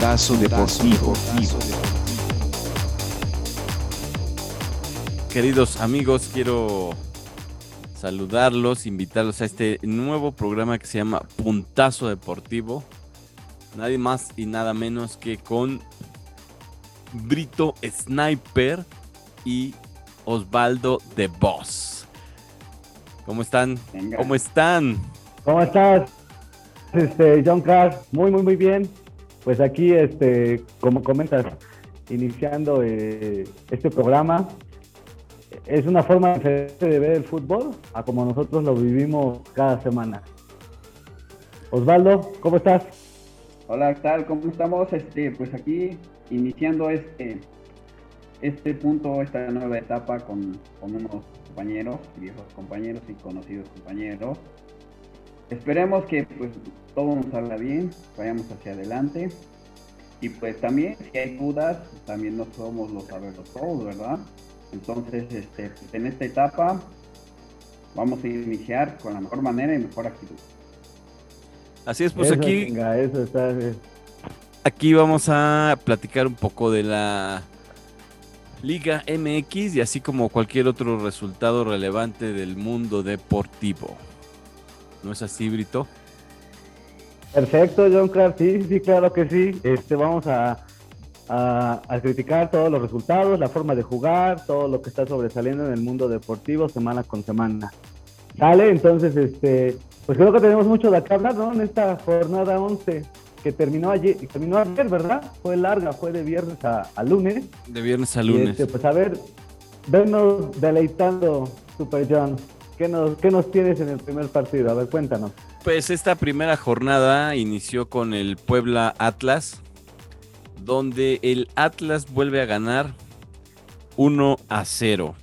Puntazo 0.00 0.34
Deportivo. 0.38 1.12
Queridos 5.30 5.78
amigos, 5.78 6.30
quiero 6.32 6.92
saludarlos, 7.96 8.86
invitarlos 8.86 9.42
a 9.42 9.44
este 9.44 9.78
nuevo 9.82 10.32
programa 10.32 10.78
que 10.78 10.86
se 10.86 10.96
llama 10.96 11.20
Puntazo 11.36 12.08
Deportivo. 12.08 12.82
Nadie 13.76 13.98
más 13.98 14.30
y 14.38 14.46
nada 14.46 14.72
menos 14.72 15.18
que 15.18 15.36
con 15.36 15.82
Brito 17.12 17.74
Sniper 17.84 18.86
y 19.44 19.74
Osvaldo 20.24 21.02
The 21.14 21.26
Boss. 21.26 22.06
¿Cómo 23.26 23.42
están? 23.42 23.78
¿Cómo 24.16 24.34
están? 24.34 24.96
¿Cómo 25.44 25.60
estás? 25.60 26.10
Este, 26.94 27.42
John 27.44 27.60
Carr, 27.60 28.00
muy, 28.12 28.30
muy, 28.30 28.42
muy 28.42 28.56
bien. 28.56 28.88
Pues 29.44 29.60
aquí, 29.60 29.92
este, 29.92 30.62
como 30.80 31.02
comentas, 31.02 31.46
iniciando 32.10 32.82
eh, 32.82 33.44
este 33.70 33.90
programa, 33.90 34.48
es 35.66 35.86
una 35.86 36.02
forma 36.02 36.34
diferente 36.34 36.88
de 36.88 36.98
ver 36.98 37.12
el 37.12 37.24
fútbol 37.24 37.70
a 37.94 38.02
como 38.02 38.24
nosotros 38.24 38.62
lo 38.64 38.74
vivimos 38.74 39.40
cada 39.52 39.80
semana. 39.80 40.22
Osvaldo, 41.70 42.32
¿cómo 42.40 42.56
estás? 42.56 42.84
Hola, 43.68 43.94
¿qué 43.94 44.00
tal? 44.00 44.26
¿Cómo 44.26 44.50
estamos? 44.50 44.92
Este, 44.92 45.30
pues 45.30 45.54
aquí 45.54 45.96
iniciando 46.30 46.90
este, 46.90 47.38
este 48.42 48.74
punto, 48.74 49.22
esta 49.22 49.48
nueva 49.48 49.78
etapa 49.78 50.18
con, 50.18 50.58
con 50.80 50.94
unos 50.96 51.24
compañeros, 51.46 51.98
viejos 52.16 52.42
compañeros 52.54 53.02
y 53.08 53.14
conocidos 53.14 53.68
compañeros. 53.70 54.38
Esperemos 55.50 56.04
que 56.06 56.24
pues 56.24 56.50
todo 56.94 57.16
nos 57.16 57.26
salga 57.26 57.56
bien, 57.56 57.90
vayamos 58.16 58.50
hacia 58.50 58.72
adelante. 58.72 59.30
Y 60.20 60.28
pues 60.28 60.60
también 60.60 60.96
si 61.12 61.18
hay 61.18 61.36
dudas, 61.36 61.78
también 62.06 62.36
no 62.36 62.46
somos 62.56 62.90
los 62.90 63.04
saberlos 63.04 63.48
todos, 63.52 63.84
¿verdad? 63.84 64.18
Entonces, 64.72 65.24
este, 65.32 65.70
pues, 65.70 65.94
en 65.94 66.06
esta 66.06 66.24
etapa 66.24 66.80
vamos 67.94 68.22
a 68.22 68.28
iniciar 68.28 68.98
con 68.98 69.14
la 69.14 69.20
mejor 69.20 69.42
manera 69.42 69.74
y 69.74 69.78
mejor 69.78 70.06
actitud. 70.06 70.36
Así 71.86 72.04
es, 72.04 72.12
pues 72.12 72.30
aquí, 72.30 72.72
aquí 74.62 74.92
vamos 74.92 75.28
a 75.28 75.78
platicar 75.82 76.26
un 76.26 76.34
poco 76.34 76.70
de 76.70 76.82
la 76.82 77.42
Liga 78.62 79.02
MX 79.08 79.76
y 79.76 79.80
así 79.80 80.00
como 80.00 80.28
cualquier 80.28 80.68
otro 80.68 80.98
resultado 80.98 81.64
relevante 81.64 82.32
del 82.32 82.56
mundo 82.56 83.02
deportivo. 83.02 83.96
¿No 85.02 85.12
es 85.12 85.22
así, 85.22 85.48
Brito? 85.48 85.86
Perfecto, 87.32 87.86
John 87.90 88.08
Clark, 88.08 88.34
sí, 88.38 88.62
sí, 88.68 88.80
claro 88.80 89.12
que 89.12 89.28
sí. 89.28 89.60
Este, 89.62 89.94
vamos 89.94 90.26
a, 90.26 90.58
a, 91.28 92.00
criticar 92.02 92.50
todos 92.50 92.70
los 92.70 92.82
resultados, 92.82 93.38
la 93.38 93.48
forma 93.48 93.74
de 93.74 93.82
jugar, 93.82 94.44
todo 94.46 94.66
lo 94.66 94.82
que 94.82 94.90
está 94.90 95.06
sobresaliendo 95.06 95.66
en 95.66 95.72
el 95.72 95.80
mundo 95.80 96.08
deportivo 96.08 96.68
semana 96.68 97.04
con 97.04 97.22
semana. 97.22 97.72
¿Sale? 98.36 98.70
Entonces, 98.70 99.16
este, 99.16 99.76
pues 100.06 100.18
creo 100.18 100.32
que 100.32 100.40
tenemos 100.40 100.66
mucho 100.66 100.90
de 100.90 100.96
acá 100.96 101.14
hablar, 101.14 101.36
¿no? 101.36 101.52
En 101.52 101.60
esta 101.60 101.96
jornada 102.04 102.60
11 102.60 103.04
que 103.42 103.52
terminó 103.52 103.90
ayer, 103.90 104.16
terminó 104.28 104.58
ayer, 104.58 104.88
¿verdad? 104.88 105.22
Fue 105.42 105.56
larga, 105.56 105.92
fue 105.92 106.12
de 106.12 106.22
viernes 106.22 106.58
a, 106.64 107.02
lunes. 107.04 107.44
De 107.68 107.80
viernes 107.80 108.16
a 108.16 108.22
lunes. 108.22 108.50
Este, 108.50 108.66
pues 108.66 108.84
a 108.84 108.92
ver, 108.92 109.16
venos 109.86 110.60
deleitando, 110.60 111.48
Super 111.76 112.06
John. 112.10 112.36
¿Qué 112.80 112.88
nos, 112.88 113.18
¿Qué 113.18 113.30
nos 113.30 113.50
tienes 113.50 113.78
en 113.80 113.90
el 113.90 113.98
primer 113.98 114.28
partido? 114.28 114.70
A 114.70 114.72
ver, 114.72 114.88
cuéntanos. 114.88 115.32
Pues 115.64 115.90
esta 115.90 116.14
primera 116.14 116.56
jornada 116.56 117.36
inició 117.36 117.90
con 117.90 118.14
el 118.14 118.38
Puebla 118.38 118.94
Atlas, 118.96 119.60
donde 120.62 121.18
el 121.20 121.48
Atlas 121.56 122.10
vuelve 122.10 122.40
a 122.40 122.46
ganar 122.46 122.94
1 123.98 124.38
a 124.48 124.64
0. 124.64 125.14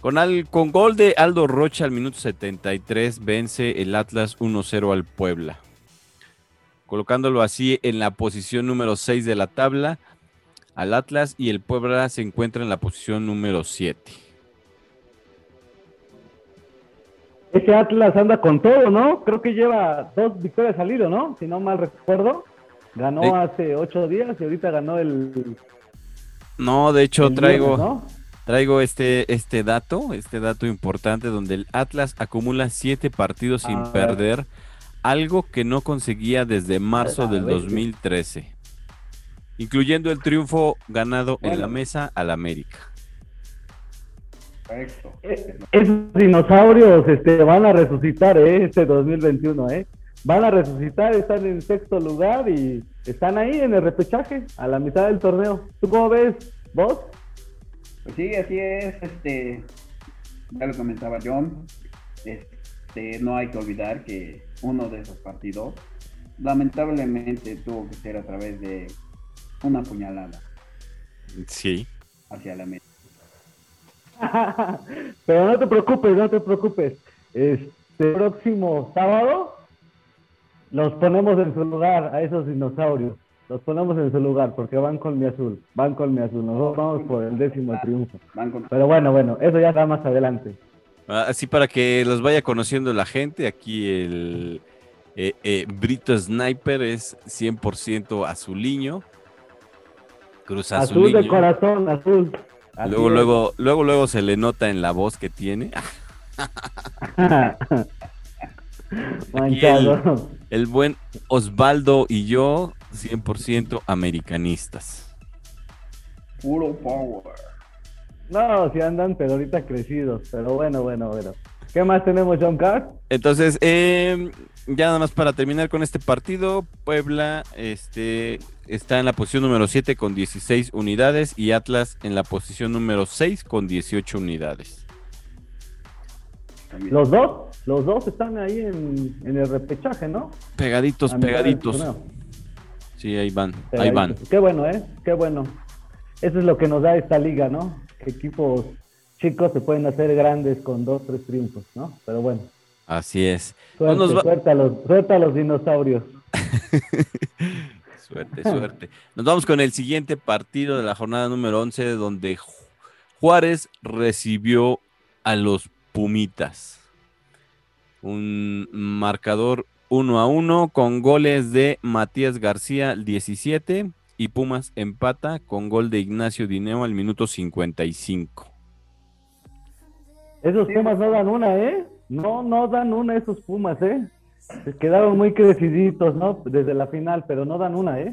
Con, 0.00 0.16
con 0.50 0.72
gol 0.72 0.96
de 0.96 1.14
Aldo 1.16 1.46
Rocha 1.46 1.84
al 1.84 1.92
minuto 1.92 2.18
73 2.18 3.24
vence 3.24 3.80
el 3.80 3.94
Atlas 3.94 4.36
1-0 4.40 4.92
al 4.92 5.04
Puebla, 5.04 5.60
colocándolo 6.86 7.42
así 7.42 7.78
en 7.84 8.00
la 8.00 8.10
posición 8.10 8.66
número 8.66 8.96
6 8.96 9.24
de 9.24 9.36
la 9.36 9.46
tabla 9.46 10.00
al 10.74 10.92
Atlas 10.92 11.36
y 11.38 11.50
el 11.50 11.60
Puebla 11.60 12.08
se 12.08 12.22
encuentra 12.22 12.64
en 12.64 12.70
la 12.70 12.80
posición 12.80 13.24
número 13.24 13.62
7. 13.62 14.23
Ese 17.54 17.72
Atlas 17.72 18.16
anda 18.16 18.40
con 18.40 18.60
todo, 18.60 18.90
¿no? 18.90 19.22
Creo 19.22 19.40
que 19.40 19.54
lleva 19.54 20.12
dos 20.16 20.42
victorias 20.42 20.76
al 20.80 20.90
hilo, 20.90 21.08
¿no? 21.08 21.36
Si 21.38 21.46
no 21.46 21.60
mal 21.60 21.78
recuerdo. 21.78 22.44
Ganó 22.96 23.36
hace 23.36 23.76
ocho 23.76 24.08
días 24.08 24.36
y 24.38 24.44
ahorita 24.44 24.70
ganó 24.70 24.98
el. 24.98 25.56
No, 26.58 26.92
de 26.92 27.04
hecho 27.04 27.30
traigo. 27.30 28.02
Traigo 28.44 28.80
este, 28.82 29.32
este 29.32 29.62
dato, 29.62 30.12
este 30.12 30.38
dato 30.38 30.66
importante 30.66 31.28
donde 31.28 31.54
el 31.54 31.66
Atlas 31.72 32.14
acumula 32.18 32.68
siete 32.68 33.08
partidos 33.08 33.62
sin 33.62 33.78
ah. 33.78 33.90
perder, 33.90 34.44
algo 35.02 35.44
que 35.44 35.64
no 35.64 35.80
conseguía 35.80 36.44
desde 36.44 36.78
marzo 36.78 37.26
del 37.26 37.46
2013, 37.46 38.52
incluyendo 39.56 40.10
el 40.10 40.18
triunfo 40.18 40.76
ganado 40.88 41.38
en 41.40 41.58
la 41.58 41.68
mesa 41.68 42.12
al 42.14 42.30
América. 42.30 42.93
Eh, 44.70 45.58
esos 45.72 46.12
dinosaurios 46.14 47.06
este, 47.06 47.42
van 47.44 47.66
a 47.66 47.72
resucitar 47.72 48.38
¿eh? 48.38 48.64
este 48.64 48.86
2021, 48.86 49.70
¿eh? 49.70 49.86
Van 50.24 50.42
a 50.42 50.50
resucitar, 50.50 51.14
están 51.14 51.44
en 51.44 51.60
sexto 51.60 52.00
lugar 52.00 52.48
y 52.48 52.82
están 53.04 53.36
ahí 53.36 53.60
en 53.60 53.74
el 53.74 53.82
repechaje, 53.82 54.44
a 54.56 54.66
la 54.66 54.78
mitad 54.78 55.08
del 55.08 55.18
torneo. 55.18 55.68
¿Tú 55.80 55.88
cómo 55.90 56.08
ves, 56.08 56.34
vos? 56.72 57.00
Pues 58.04 58.16
sí, 58.16 58.34
así 58.34 58.58
es, 58.58 58.94
este, 59.02 59.62
ya 60.52 60.66
lo 60.66 60.74
comentaba 60.74 61.18
John, 61.22 61.66
este, 62.24 63.18
no 63.20 63.36
hay 63.36 63.48
que 63.48 63.58
olvidar 63.58 64.04
que 64.04 64.46
uno 64.62 64.88
de 64.88 65.00
esos 65.00 65.16
partidos 65.18 65.74
lamentablemente 66.38 67.56
tuvo 67.56 67.88
que 67.88 67.94
ser 67.96 68.16
a 68.16 68.22
través 68.22 68.58
de 68.60 68.86
una 69.62 69.82
puñalada. 69.82 70.40
Sí. 71.46 71.86
Hacia 72.30 72.56
la 72.56 72.66
meta. 72.66 72.83
Pero 75.26 75.46
no 75.46 75.58
te 75.58 75.66
preocupes, 75.66 76.16
no 76.16 76.28
te 76.28 76.40
preocupes. 76.40 76.98
Este 77.32 78.12
próximo 78.14 78.90
sábado 78.94 79.56
los 80.70 80.92
ponemos 80.94 81.38
en 81.38 81.54
su 81.54 81.64
lugar 81.64 82.14
a 82.14 82.22
esos 82.22 82.46
dinosaurios. 82.46 83.14
Los 83.48 83.60
ponemos 83.60 83.98
en 83.98 84.10
su 84.10 84.18
lugar 84.20 84.54
porque 84.56 84.76
van 84.76 84.98
con 84.98 85.18
mi 85.18 85.26
azul. 85.26 85.60
Van 85.74 85.94
con 85.94 86.14
mi 86.14 86.20
azul. 86.20 86.44
Nosotros 86.46 86.76
vamos 86.76 87.02
por 87.02 87.24
el 87.24 87.36
décimo 87.36 87.78
triunfo. 87.82 88.18
Pero 88.70 88.86
bueno, 88.86 89.12
bueno, 89.12 89.36
eso 89.40 89.60
ya 89.60 89.68
está 89.68 89.86
más 89.86 90.04
adelante. 90.04 90.56
Así 91.06 91.46
para 91.46 91.68
que 91.68 92.02
los 92.06 92.22
vaya 92.22 92.40
conociendo 92.40 92.92
la 92.94 93.04
gente, 93.04 93.46
aquí 93.46 93.90
el 93.90 94.62
eh, 95.16 95.34
eh, 95.44 95.66
Brito 95.68 96.16
Sniper 96.16 96.82
es 96.82 97.16
100% 97.26 98.26
azuliño. 98.26 99.02
Cruz 100.46 100.72
azul 100.72 101.12
de 101.12 101.26
corazón, 101.28 101.88
azul 101.88 102.32
luego, 102.86 103.10
luego, 103.10 103.54
luego, 103.56 103.84
luego 103.84 104.06
se 104.06 104.22
le 104.22 104.36
nota 104.36 104.68
en 104.70 104.82
la 104.82 104.92
voz 104.92 105.16
que 105.16 105.30
tiene. 105.30 105.70
el, 110.50 110.66
buen 110.66 110.96
Osvaldo 111.28 112.06
y 112.08 112.26
yo, 112.26 112.72
100% 112.92 113.82
americanistas. 113.86 115.14
Puro 116.42 116.76
power. 116.76 117.34
No, 118.28 118.72
si 118.72 118.80
andan, 118.80 119.14
pero 119.16 119.32
ahorita 119.32 119.66
crecidos. 119.66 120.28
Pero 120.30 120.54
bueno, 120.54 120.82
bueno, 120.82 121.08
bueno. 121.08 121.34
¿Qué 121.74 121.82
más 121.82 122.04
tenemos, 122.04 122.38
John 122.40 122.56
Carr? 122.56 122.88
Entonces, 123.08 123.58
eh, 123.60 124.30
ya 124.68 124.86
nada 124.86 125.00
más 125.00 125.10
para 125.10 125.32
terminar 125.32 125.68
con 125.68 125.82
este 125.82 125.98
partido, 125.98 126.64
Puebla 126.84 127.42
este, 127.56 128.38
está 128.68 129.00
en 129.00 129.04
la 129.04 129.12
posición 129.12 129.42
número 129.42 129.66
7 129.66 129.96
con 129.96 130.14
16 130.14 130.70
unidades 130.72 131.36
y 131.36 131.50
Atlas 131.50 131.98
en 132.04 132.14
la 132.14 132.22
posición 132.22 132.70
número 132.70 133.06
6 133.06 133.42
con 133.42 133.66
18 133.66 134.18
unidades. 134.18 134.86
Los 136.78 137.10
dos, 137.10 137.58
los 137.66 137.84
dos 137.84 138.06
están 138.06 138.38
ahí 138.38 138.60
en, 138.60 139.16
el 139.24 139.48
repechaje, 139.48 140.06
¿no? 140.06 140.30
Pegaditos, 140.54 141.12
pegaditos. 141.14 141.84
Sí, 142.98 143.16
ahí 143.16 143.30
van, 143.30 143.52
ahí 143.76 143.90
van. 143.90 144.14
Qué 144.30 144.38
bueno, 144.38 144.64
¿eh? 144.70 144.80
Qué 145.04 145.12
bueno. 145.12 145.42
Eso 146.22 146.38
es 146.38 146.44
lo 146.44 146.56
que 146.56 146.68
nos 146.68 146.82
da 146.82 146.96
esta 146.96 147.18
liga, 147.18 147.48
¿no? 147.48 147.82
equipos 148.06 148.66
chicos 149.20 149.52
se 149.52 149.60
pueden 149.60 149.86
hacer 149.86 150.14
grandes 150.14 150.58
con 150.58 150.84
dos, 150.84 151.02
tres 151.06 151.24
triunfos, 151.26 151.64
¿no? 151.74 151.96
Pero 152.04 152.20
bueno. 152.20 152.40
Así 152.86 153.26
es. 153.26 153.54
Suerte, 153.78 154.50
a, 154.50 154.54
los, 154.54 155.34
dinosaurios. 155.34 156.02
suerte, 158.06 158.42
suerte. 158.42 158.90
Nos 159.14 159.24
vamos 159.24 159.46
con 159.46 159.60
el 159.60 159.72
siguiente 159.72 160.16
partido 160.16 160.76
de 160.76 160.82
la 160.82 160.94
jornada 160.94 161.28
número 161.28 161.62
11, 161.62 161.92
donde 161.92 162.36
Juárez 163.20 163.68
recibió 163.82 164.80
a 165.22 165.36
los 165.36 165.70
Pumitas. 165.92 166.80
Un 168.02 168.68
marcador 168.72 169.64
1 169.88 170.18
a 170.18 170.26
1 170.26 170.68
con 170.68 171.00
goles 171.00 171.52
de 171.52 171.78
Matías 171.80 172.38
García 172.38 172.96
17 172.96 173.90
y 174.16 174.28
Pumas 174.28 174.72
empata 174.76 175.38
con 175.38 175.68
gol 175.68 175.88
de 175.88 176.00
Ignacio 176.00 176.46
Dineo 176.46 176.84
al 176.84 176.94
minuto 176.94 177.26
55. 177.26 178.53
Esos 180.44 180.68
Pumas 180.68 180.98
no 180.98 181.10
dan 181.10 181.28
una, 181.28 181.56
¿eh? 181.56 181.84
No, 182.10 182.42
no 182.42 182.68
dan 182.68 182.92
una 182.92 183.16
esos 183.16 183.40
Pumas, 183.40 183.80
¿eh? 183.80 184.06
Se 184.64 184.76
quedaron 184.76 185.16
muy 185.16 185.32
creciditos, 185.32 186.14
¿no? 186.14 186.42
Desde 186.44 186.74
la 186.74 186.86
final, 186.88 187.24
pero 187.26 187.46
no 187.46 187.56
dan 187.56 187.74
una, 187.74 187.98
¿eh? 187.98 188.12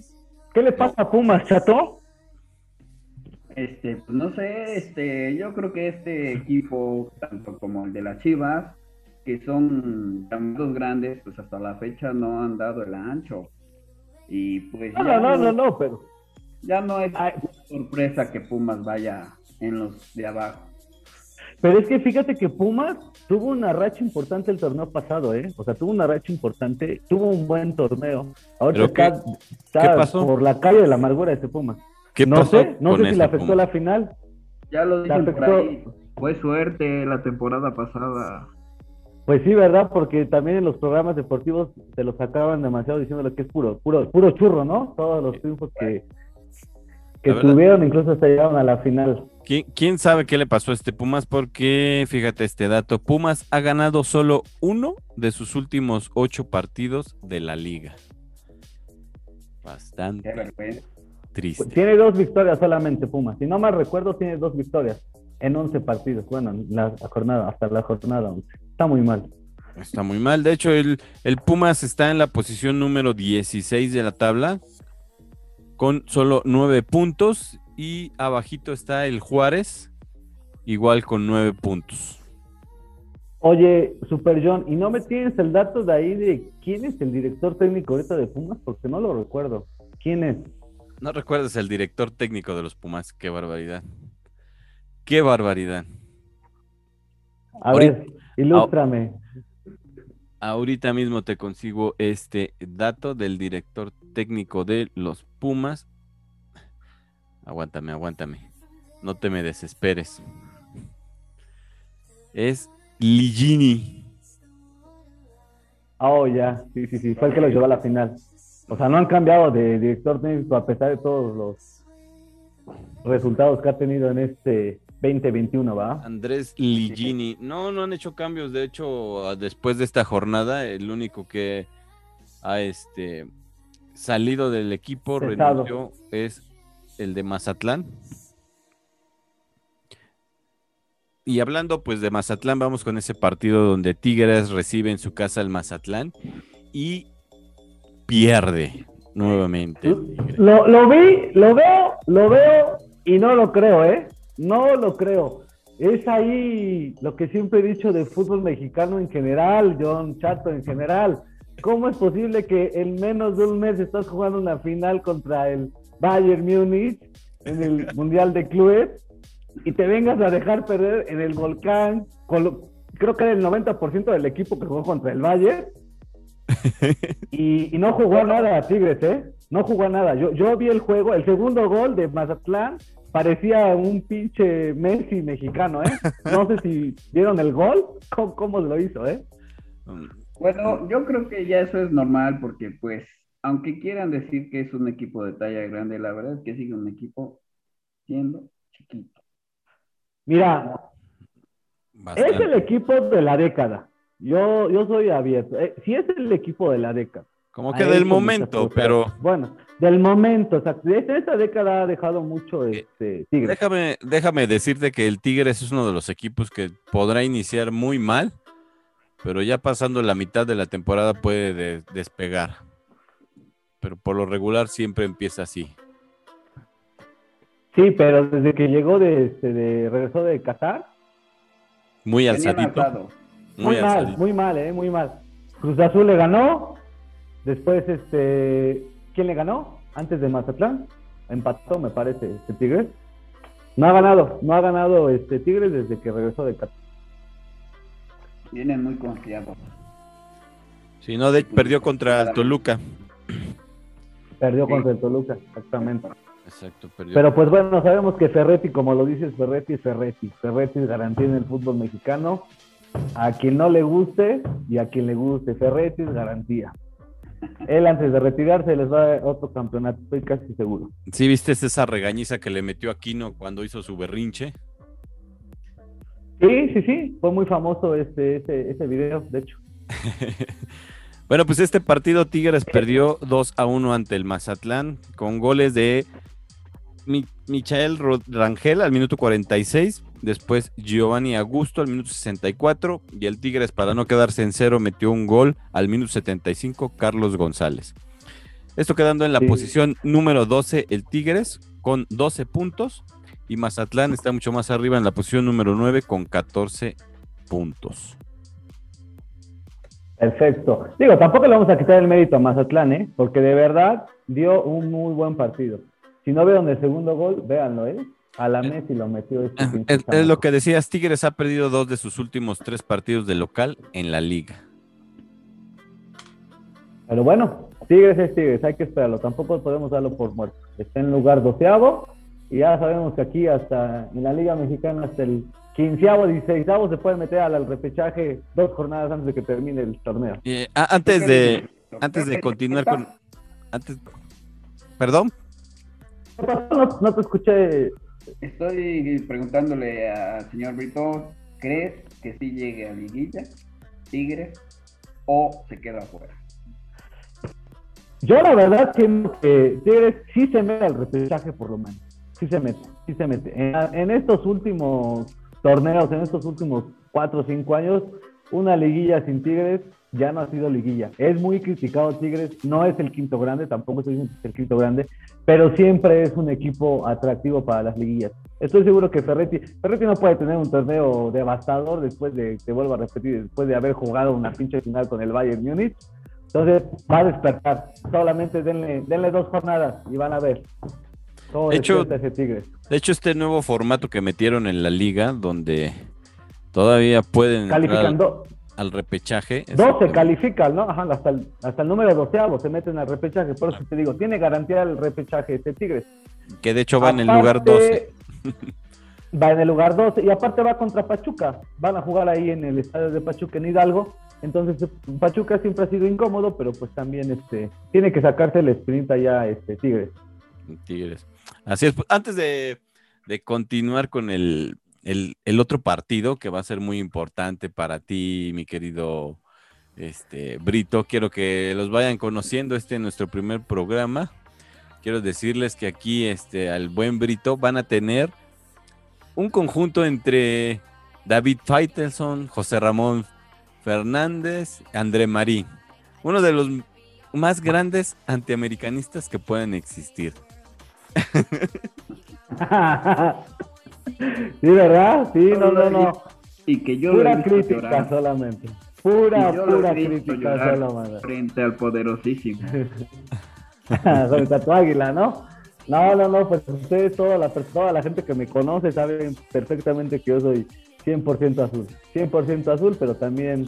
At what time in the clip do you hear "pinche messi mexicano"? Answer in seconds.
184.01-185.83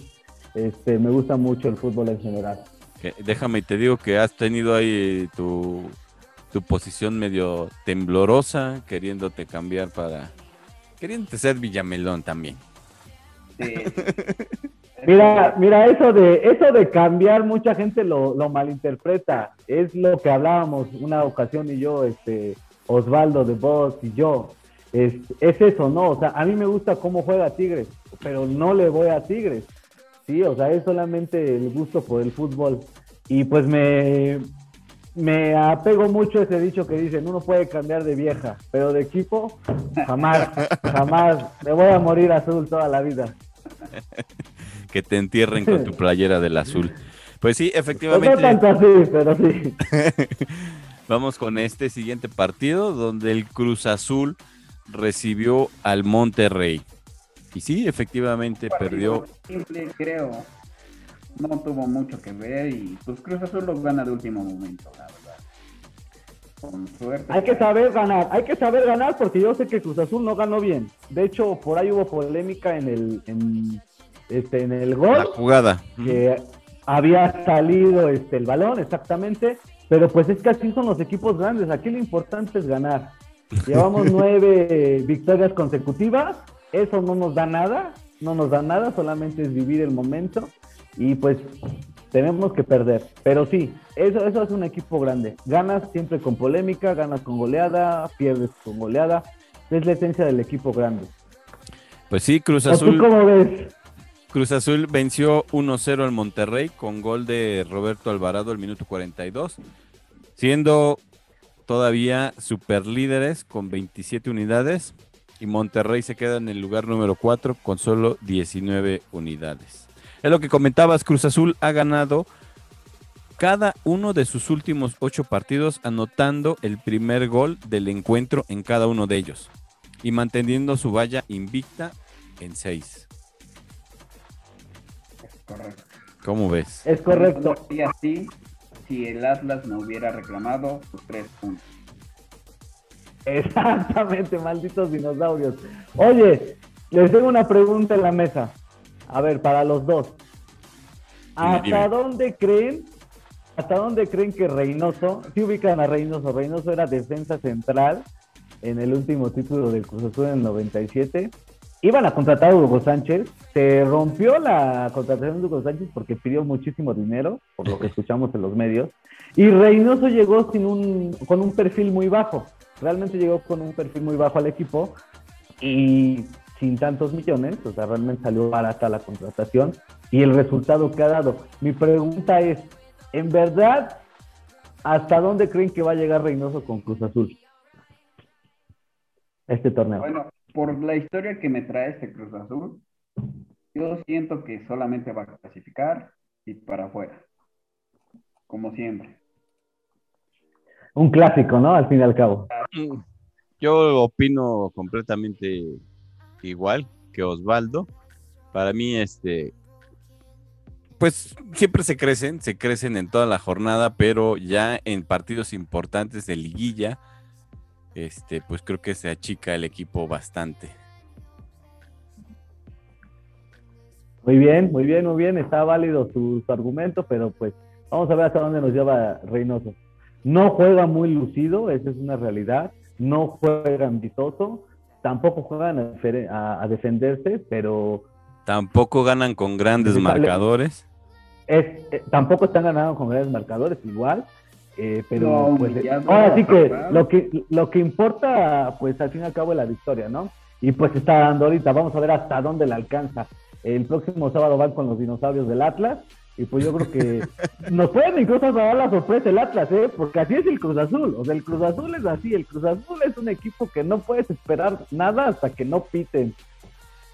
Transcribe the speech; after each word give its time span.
este, 0.54 1.00
me 1.00 1.10
gusta 1.10 1.36
mucho 1.36 1.68
el 1.68 1.76
fútbol 1.76 2.10
en 2.10 2.20
general. 2.22 2.60
Déjame 3.26 3.60
y 3.60 3.62
te 3.64 3.76
digo 3.76 3.98
que 3.98 4.18
has 4.18 4.32
tenido 4.32 4.76
ahí 4.76 5.28
tu 5.36 5.84
tu 6.54 6.62
posición 6.62 7.18
medio 7.18 7.68
temblorosa, 7.84 8.84
queriéndote 8.88 9.48
cambiar 9.48 9.90
para. 9.90 10.32
queriéndote 11.00 11.40
ser 11.40 11.56
Villamelón 11.58 12.22
también. 12.22 12.56
mira, 15.08 15.56
mira, 15.58 15.88
eso 15.88 16.14
de, 16.14 16.42
eso 16.44 16.72
de 16.72 16.92
cambiar, 16.92 17.44
mucha 17.44 17.74
gente 17.74 18.04
lo, 18.04 18.36
malinterpreta. 18.50 19.56
Es 19.68 19.96
lo 19.96 20.20
que 20.20 20.30
hablábamos 20.30 20.88
una 20.94 21.24
ocasión 21.24 21.70
y 21.72 21.80
yo, 21.80 22.04
este, 22.04 22.56
Osvaldo 22.86 23.44
de 23.44 23.56
Voz 23.56 23.98
y 24.04 24.14
yo. 24.14 24.52
Es, 24.94 25.16
es 25.42 25.60
eso, 25.60 25.90
¿no? 25.90 26.12
O 26.12 26.20
sea, 26.20 26.34
a 26.36 26.46
mí 26.46 26.56
me 26.56 26.68
gusta 26.68 26.96
cómo 26.96 27.24
juega 27.24 27.50
Tigres, 27.50 27.88
pero 28.22 28.46
no 28.46 28.76
le 28.76 28.90
voy 28.90 29.08
a 29.08 29.24
Tigres. 29.24 29.64
Sí, 30.28 30.44
o 30.44 30.56
sea, 30.56 30.72
es 30.72 30.84
solamente 30.84 31.56
el 31.56 31.72
gusto 31.72 32.04
por 32.04 32.22
el 32.22 32.32
fútbol. 32.32 32.82
Y 33.28 33.44
pues 33.44 33.66
me, 33.66 34.40
me 35.16 35.56
apego 35.56 36.10
mucho 36.10 36.40
a 36.40 36.44
ese 36.44 36.60
dicho 36.60 36.88
que 36.88 36.98
dicen, 36.98 37.28
uno 37.28 37.40
puede 37.40 37.68
cambiar 37.68 38.04
de 38.04 38.16
vieja, 38.16 38.58
pero 38.72 38.92
de 38.92 39.02
equipo, 39.02 39.60
jamás, 40.08 40.50
jamás. 40.82 41.46
Me 41.64 41.72
voy 41.72 41.88
a 41.88 42.00
morir 42.00 42.32
azul 42.32 42.68
toda 42.68 42.88
la 42.88 43.02
vida. 43.02 43.36
que 44.92 45.04
te 45.04 45.18
entierren 45.18 45.66
con 45.66 45.84
tu 45.84 45.94
playera 45.94 46.40
del 46.40 46.58
azul. 46.58 46.92
Pues 47.40 47.58
sí, 47.58 47.72
efectivamente. 47.74 48.36
no 48.36 48.42
tanto 48.42 48.68
así, 48.68 49.10
pero 49.12 49.36
sí. 49.36 49.76
Vamos 51.08 51.38
con 51.38 51.58
este 51.58 51.90
siguiente 51.90 52.30
partido 52.30 52.94
donde 52.94 53.32
el 53.32 53.46
Cruz 53.46 53.86
Azul 53.86 54.38
recibió 54.88 55.70
al 55.84 56.04
Monterrey. 56.04 56.82
Y 57.54 57.62
sí, 57.62 57.88
efectivamente 57.88 58.70
perdió. 58.80 59.26
Simple, 59.48 59.90
creo 59.98 60.32
no 61.40 61.60
tuvo 61.60 61.88
mucho 61.88 62.22
que 62.22 62.32
ver 62.32 62.70
y 62.70 62.98
pues 63.06 63.20
Cruz 63.22 63.42
Azul 63.42 63.66
los 63.66 63.82
gana 63.82 64.04
de 64.04 64.12
último 64.12 64.44
momento, 64.44 64.90
la 64.98 65.06
verdad. 65.06 65.20
Con 66.62 66.88
suerte. 66.88 67.26
Hay 67.28 67.44
que 67.44 67.58
saber 67.58 67.92
ganar, 67.92 68.30
hay 68.32 68.44
que 68.44 68.56
saber 68.56 68.86
ganar 68.86 69.18
porque 69.18 69.42
yo 69.42 69.54
sé 69.54 69.68
que 69.68 69.82
Cruz 69.82 70.00
Azul 70.00 70.24
no 70.24 70.36
ganó 70.36 70.62
bien. 70.62 70.90
De 71.10 71.24
hecho, 71.24 71.60
por 71.60 71.78
ahí 71.78 71.92
hubo 71.92 72.06
polémica 72.06 72.78
en 72.78 72.88
el 72.88 73.22
en, 73.28 73.82
este 74.30 74.64
en 74.64 74.72
el 74.72 74.96
gol. 74.96 75.18
La 75.18 75.26
jugada. 75.26 75.84
Que 75.98 76.42
había 76.86 77.44
salido 77.44 78.10
este 78.10 78.38
el 78.38 78.46
balón 78.46 78.80
exactamente, 78.80 79.58
pero 79.90 80.08
pues 80.08 80.30
es 80.30 80.42
que 80.42 80.50
así 80.50 80.72
son 80.72 80.86
los 80.86 81.00
equipos 81.02 81.38
grandes. 81.38 81.70
Aquí 81.70 81.90
lo 81.90 81.98
importante 81.98 82.60
es 82.60 82.68
ganar. 82.68 83.12
Llevamos 83.68 84.10
nueve 84.10 85.04
victorias 85.06 85.52
consecutivas, 85.54 86.38
eso 86.72 87.02
no 87.02 87.14
nos 87.14 87.36
da 87.36 87.46
nada, 87.46 87.94
no 88.22 88.36
nos 88.36 88.50
da 88.50 88.62
nada, 88.62 88.94
solamente 88.96 89.42
es 89.42 89.54
vivir 89.54 89.82
el 89.82 89.92
momento 89.92 90.48
y 90.98 91.16
pues 91.16 91.38
tenemos 92.12 92.54
que 92.54 92.64
perder. 92.64 93.06
Pero 93.24 93.46
sí, 93.46 93.74
eso, 93.96 94.26
eso 94.26 94.44
es 94.44 94.52
un 94.52 94.64
equipo 94.64 95.00
grande. 95.00 95.36
Ganas 95.46 95.84
siempre 95.92 96.20
con 96.20 96.36
polémica, 96.36 96.94
ganas 96.94 97.22
con 97.22 97.38
goleada, 97.38 98.10
pierdes 98.18 98.52
con 98.64 98.80
goleada. 98.80 99.24
Es 99.72 99.86
la 99.86 99.94
esencia 99.94 100.26
del 100.26 100.40
equipo 100.40 100.72
grande. 100.72 101.08
Pues 102.10 102.24
sí, 102.24 102.40
Cruz 102.40 102.68
Azul. 102.68 102.98
¿Tú 102.98 103.04
cómo 103.04 103.26
ves? 103.26 103.74
Cruz 104.32 104.52
Azul 104.52 104.88
venció 104.88 105.46
1-0 105.48 106.04
al 106.04 106.12
Monterrey 106.12 106.70
con 106.70 107.02
gol 107.02 107.26
de 107.26 107.66
Roberto 107.70 108.10
Alvarado 108.10 108.52
al 108.52 108.58
minuto 108.58 108.86
42, 108.86 109.58
siendo 110.36 111.00
todavía 111.66 112.34
superlíderes 112.38 113.44
con 113.44 113.70
27 113.70 114.30
unidades 114.30 114.96
y 115.40 115.46
Monterrey 115.46 116.02
se 116.02 116.16
queda 116.16 116.38
en 116.38 116.50
el 116.50 116.62
lugar 116.62 116.88
número 116.88 117.16
4 117.16 117.56
con 117.62 117.78
solo 117.78 118.18
19 118.22 119.02
unidades. 119.12 119.83
Es 120.24 120.32
lo 120.32 120.40
que 120.40 120.48
comentabas, 120.48 121.04
Cruz 121.04 121.26
Azul 121.26 121.58
ha 121.60 121.74
ganado 121.74 122.26
cada 123.38 123.74
uno 123.84 124.14
de 124.14 124.24
sus 124.24 124.50
últimos 124.50 124.96
ocho 125.00 125.26
partidos 125.26 125.82
anotando 125.84 126.56
el 126.62 126.78
primer 126.78 127.28
gol 127.28 127.60
del 127.68 127.90
encuentro 127.90 128.46
en 128.48 128.64
cada 128.64 128.88
uno 128.88 129.06
de 129.06 129.18
ellos 129.18 129.50
y 130.02 130.14
manteniendo 130.14 130.78
su 130.78 130.94
valla 130.94 131.26
invicta 131.28 131.92
en 132.40 132.56
seis. 132.56 133.10
Es 135.22 135.36
correcto. 135.46 135.84
¿Cómo 136.24 136.50
ves? 136.50 136.88
Es 136.88 137.02
correcto. 137.02 137.56
Y 137.70 137.82
así, 137.82 138.28
si 138.88 139.08
el 139.08 139.26
Atlas 139.26 139.66
no 139.66 139.80
hubiera 139.80 140.10
reclamado 140.12 140.80
sus 140.90 141.02
tres 141.06 141.26
puntos. 141.42 141.66
Exactamente, 143.26 144.40
malditos 144.40 144.90
dinosaurios. 144.90 145.56
Oye, 145.98 146.58
les 146.92 147.12
tengo 147.12 147.28
una 147.28 147.46
pregunta 147.46 147.96
en 147.96 148.04
la 148.04 148.14
mesa. 148.14 148.54
A 149.08 149.22
ver, 149.22 149.42
para 149.42 149.64
los 149.64 149.86
dos. 149.86 150.14
¿Hasta 151.36 151.62
dime. 151.64 151.90
dónde 151.90 152.36
creen? 152.36 152.86
¿Hasta 153.56 153.76
dónde 153.76 154.08
creen 154.08 154.34
que 154.34 154.48
Reynoso, 154.48 155.22
si 155.34 155.44
ubican 155.44 155.80
a 155.80 155.88
Reynoso, 155.88 156.32
Reynoso 156.32 156.72
era 156.72 156.88
defensa 156.88 157.38
central 157.38 158.04
en 158.62 158.80
el 158.80 158.94
último 158.94 159.30
título 159.30 159.72
del 159.72 159.86
Cruz 159.86 160.06
Azul 160.06 160.26
en 160.26 160.34
el 160.34 160.44
97? 160.44 161.30
Iban 161.82 162.06
a 162.06 162.12
contratar 162.12 162.52
a 162.52 162.56
Hugo 162.56 162.80
Sánchez, 162.80 163.30
se 163.54 163.84
rompió 163.84 164.40
la 164.40 164.90
contratación 164.94 165.42
de 165.42 165.48
Hugo 165.48 165.62
Sánchez 165.62 165.90
porque 165.94 166.16
pidió 166.16 166.44
muchísimo 166.44 166.94
dinero, 166.94 167.40
por 167.56 167.68
lo 167.68 167.78
que 167.78 167.88
escuchamos 167.88 168.34
en 168.34 168.42
los 168.42 168.56
medios, 168.56 168.90
y 169.36 169.50
Reynoso 169.50 170.08
llegó 170.08 170.52
sin 170.52 170.66
un, 170.66 171.14
con 171.28 171.42
un 171.42 171.52
perfil 171.52 171.92
muy 171.92 172.08
bajo, 172.08 172.46
realmente 172.82 173.18
llegó 173.18 173.40
con 173.40 173.62
un 173.62 173.74
perfil 173.74 174.02
muy 174.02 174.16
bajo 174.16 174.40
al 174.40 174.48
equipo 174.48 174.94
y 175.60 176.24
sin 176.64 176.78
tantos 176.78 177.12
millones, 177.12 177.58
o 177.66 177.74
sea, 177.74 177.86
realmente 177.86 178.24
salió 178.24 178.50
barata 178.50 178.88
la 178.88 179.00
contratación 179.00 179.74
y 180.12 180.24
el 180.24 180.34
resultado 180.34 180.90
que 180.90 181.04
ha 181.04 181.10
dado. 181.10 181.36
Mi 181.60 181.74
pregunta 181.74 182.40
es, 182.40 182.58
¿en 183.12 183.28
verdad 183.28 184.00
hasta 184.82 185.20
dónde 185.20 185.50
creen 185.50 185.72
que 185.72 185.82
va 185.82 185.92
a 185.92 185.96
llegar 185.96 186.24
Reynoso 186.24 186.64
con 186.64 186.80
Cruz 186.80 187.02
Azul? 187.02 187.38
Este 189.46 189.72
torneo. 189.72 190.00
Bueno, 190.00 190.30
por 190.54 190.82
la 190.82 190.96
historia 190.96 191.38
que 191.38 191.50
me 191.50 191.64
trae 191.64 191.90
este 191.90 192.14
Cruz 192.14 192.34
Azul, 192.34 192.80
yo 193.74 193.98
siento 194.06 194.46
que 194.46 194.66
solamente 194.66 195.12
va 195.12 195.24
a 195.24 195.38
clasificar 195.38 196.12
y 196.46 196.54
para 196.54 196.86
afuera. 196.86 197.22
Como 198.48 198.72
siempre. 198.72 199.18
Un 200.94 201.12
clásico, 201.12 201.60
¿no? 201.60 201.76
Al 201.76 201.90
fin 201.90 202.00
y 202.00 202.04
al 202.04 202.16
cabo. 202.16 202.48
Yo 203.60 204.02
opino 204.02 204.72
completamente 204.74 205.82
igual 206.48 206.88
que 207.12 207.24
Osvaldo. 207.24 207.88
Para 208.52 208.74
mí, 208.74 208.96
este, 208.96 209.54
pues 210.98 211.36
siempre 211.54 211.84
se 211.84 211.98
crecen, 211.98 212.42
se 212.42 212.58
crecen 212.58 212.98
en 212.98 213.10
toda 213.10 213.26
la 213.26 213.40
jornada, 213.40 213.96
pero 213.96 214.38
ya 214.38 214.80
en 214.86 215.04
partidos 215.04 215.54
importantes 215.54 216.26
de 216.26 216.36
liguilla, 216.36 217.00
este, 217.96 218.42
pues 218.42 218.62
creo 218.62 218.82
que 218.82 218.96
se 218.96 219.10
achica 219.10 219.54
el 219.56 219.64
equipo 219.64 220.08
bastante. 220.08 220.70
Muy 224.26 224.38
bien, 224.38 224.72
muy 224.72 224.86
bien, 224.86 225.06
muy 225.06 225.18
bien. 225.18 225.38
Está 225.38 225.64
válido 225.64 226.10
su, 226.14 226.42
su 226.46 226.52
argumento, 226.52 227.04
pero 227.04 227.32
pues 227.32 227.54
vamos 227.90 228.10
a 228.10 228.16
ver 228.16 228.28
hasta 228.28 228.40
dónde 228.40 228.62
nos 228.62 228.72
lleva 228.72 229.20
Reynoso. 229.26 229.76
No 230.24 230.52
juega 230.52 230.88
muy 230.88 231.14
lucido, 231.14 231.70
esa 231.70 231.90
es 231.90 231.98
una 231.98 232.16
realidad. 232.16 232.72
No 232.98 233.40
juega 233.42 233.88
ambicioso, 233.88 234.64
tampoco 235.04 235.44
juegan 235.44 235.78
a, 235.78 235.84
defer- 235.94 236.28
a- 236.32 236.64
a 236.64 236.68
defenderse, 236.68 237.38
pero 237.50 238.02
Tampoco 238.46 239.04
ganan 239.04 239.36
con 239.36 239.56
grandes 239.58 239.96
marcadores. 240.00 240.88
es, 241.48 241.66
eh, 241.92 242.02
tampoco 242.10 242.46
están 242.46 242.64
ganando 242.64 242.96
con 242.96 243.08
grandes 243.10 243.32
marcadores 243.32 243.78
igual. 243.86 244.26
eh, 244.78 245.04
pero 245.08 245.50
No, 245.52 245.56
pues, 245.58 245.72
eh, 245.72 245.80
humillado, 245.80 246.12
ahora 246.12 246.36
sí 246.36 246.44
que 246.46 246.72
lo 246.90 247.08
que 247.08 247.44
lo 247.52 247.70
que 247.70 247.78
importa 247.80 248.76
pues 248.80 249.00
al 249.00 249.12
fin 249.12 249.22
y 249.22 249.26
al 249.26 249.32
cabo 249.34 249.52
es 249.52 249.58
la 249.58 249.66
victoria 249.66 250.10
no 250.10 250.30
y 250.62 250.72
pues 250.72 250.96
está 250.96 251.20
dando 251.20 251.46
ahorita. 251.46 251.72
Vamos 251.74 251.94
a 251.96 252.00
ver 252.00 252.10
hasta 252.12 252.42
dónde 252.42 252.66
le 252.66 252.74
alcanza. 252.74 253.28
El 253.64 253.86
próximo 253.86 254.32
sábado 254.32 254.58
van 254.58 254.72
con 254.72 254.88
los 254.88 254.98
dinosaurios 254.98 255.48
del 255.48 255.62
Atlas 255.62 256.00
y 256.38 256.46
pues 256.46 256.66
yo 256.66 256.74
creo 256.74 256.92
que 256.92 257.22
nos 257.70 257.92
pueden 257.92 258.20
incluso 258.20 258.52
dar 258.52 258.76
la 258.76 258.90
sorpresa 258.90 259.30
el 259.30 259.38
Atlas 259.38 259.72
eh 259.72 259.90
porque 259.96 260.20
así 260.20 260.36
es 260.36 260.46
el 260.48 260.60
Cruz 260.60 260.78
Azul 260.78 261.16
o 261.18 261.24
sea 261.24 261.36
el 261.36 261.44
Cruz 261.44 261.62
Azul 261.62 261.94
es 261.94 262.06
así 262.06 262.34
el 262.34 262.46
Cruz 262.46 262.64
Azul 262.64 263.00
es 263.06 263.18
un 263.18 263.30
equipo 263.30 263.70
que 263.70 263.84
no 263.84 264.00
puedes 264.00 264.30
esperar 264.30 264.80
nada 264.92 265.28
hasta 265.28 265.50
que 265.52 265.64
no 265.66 265.84
piten 265.84 266.34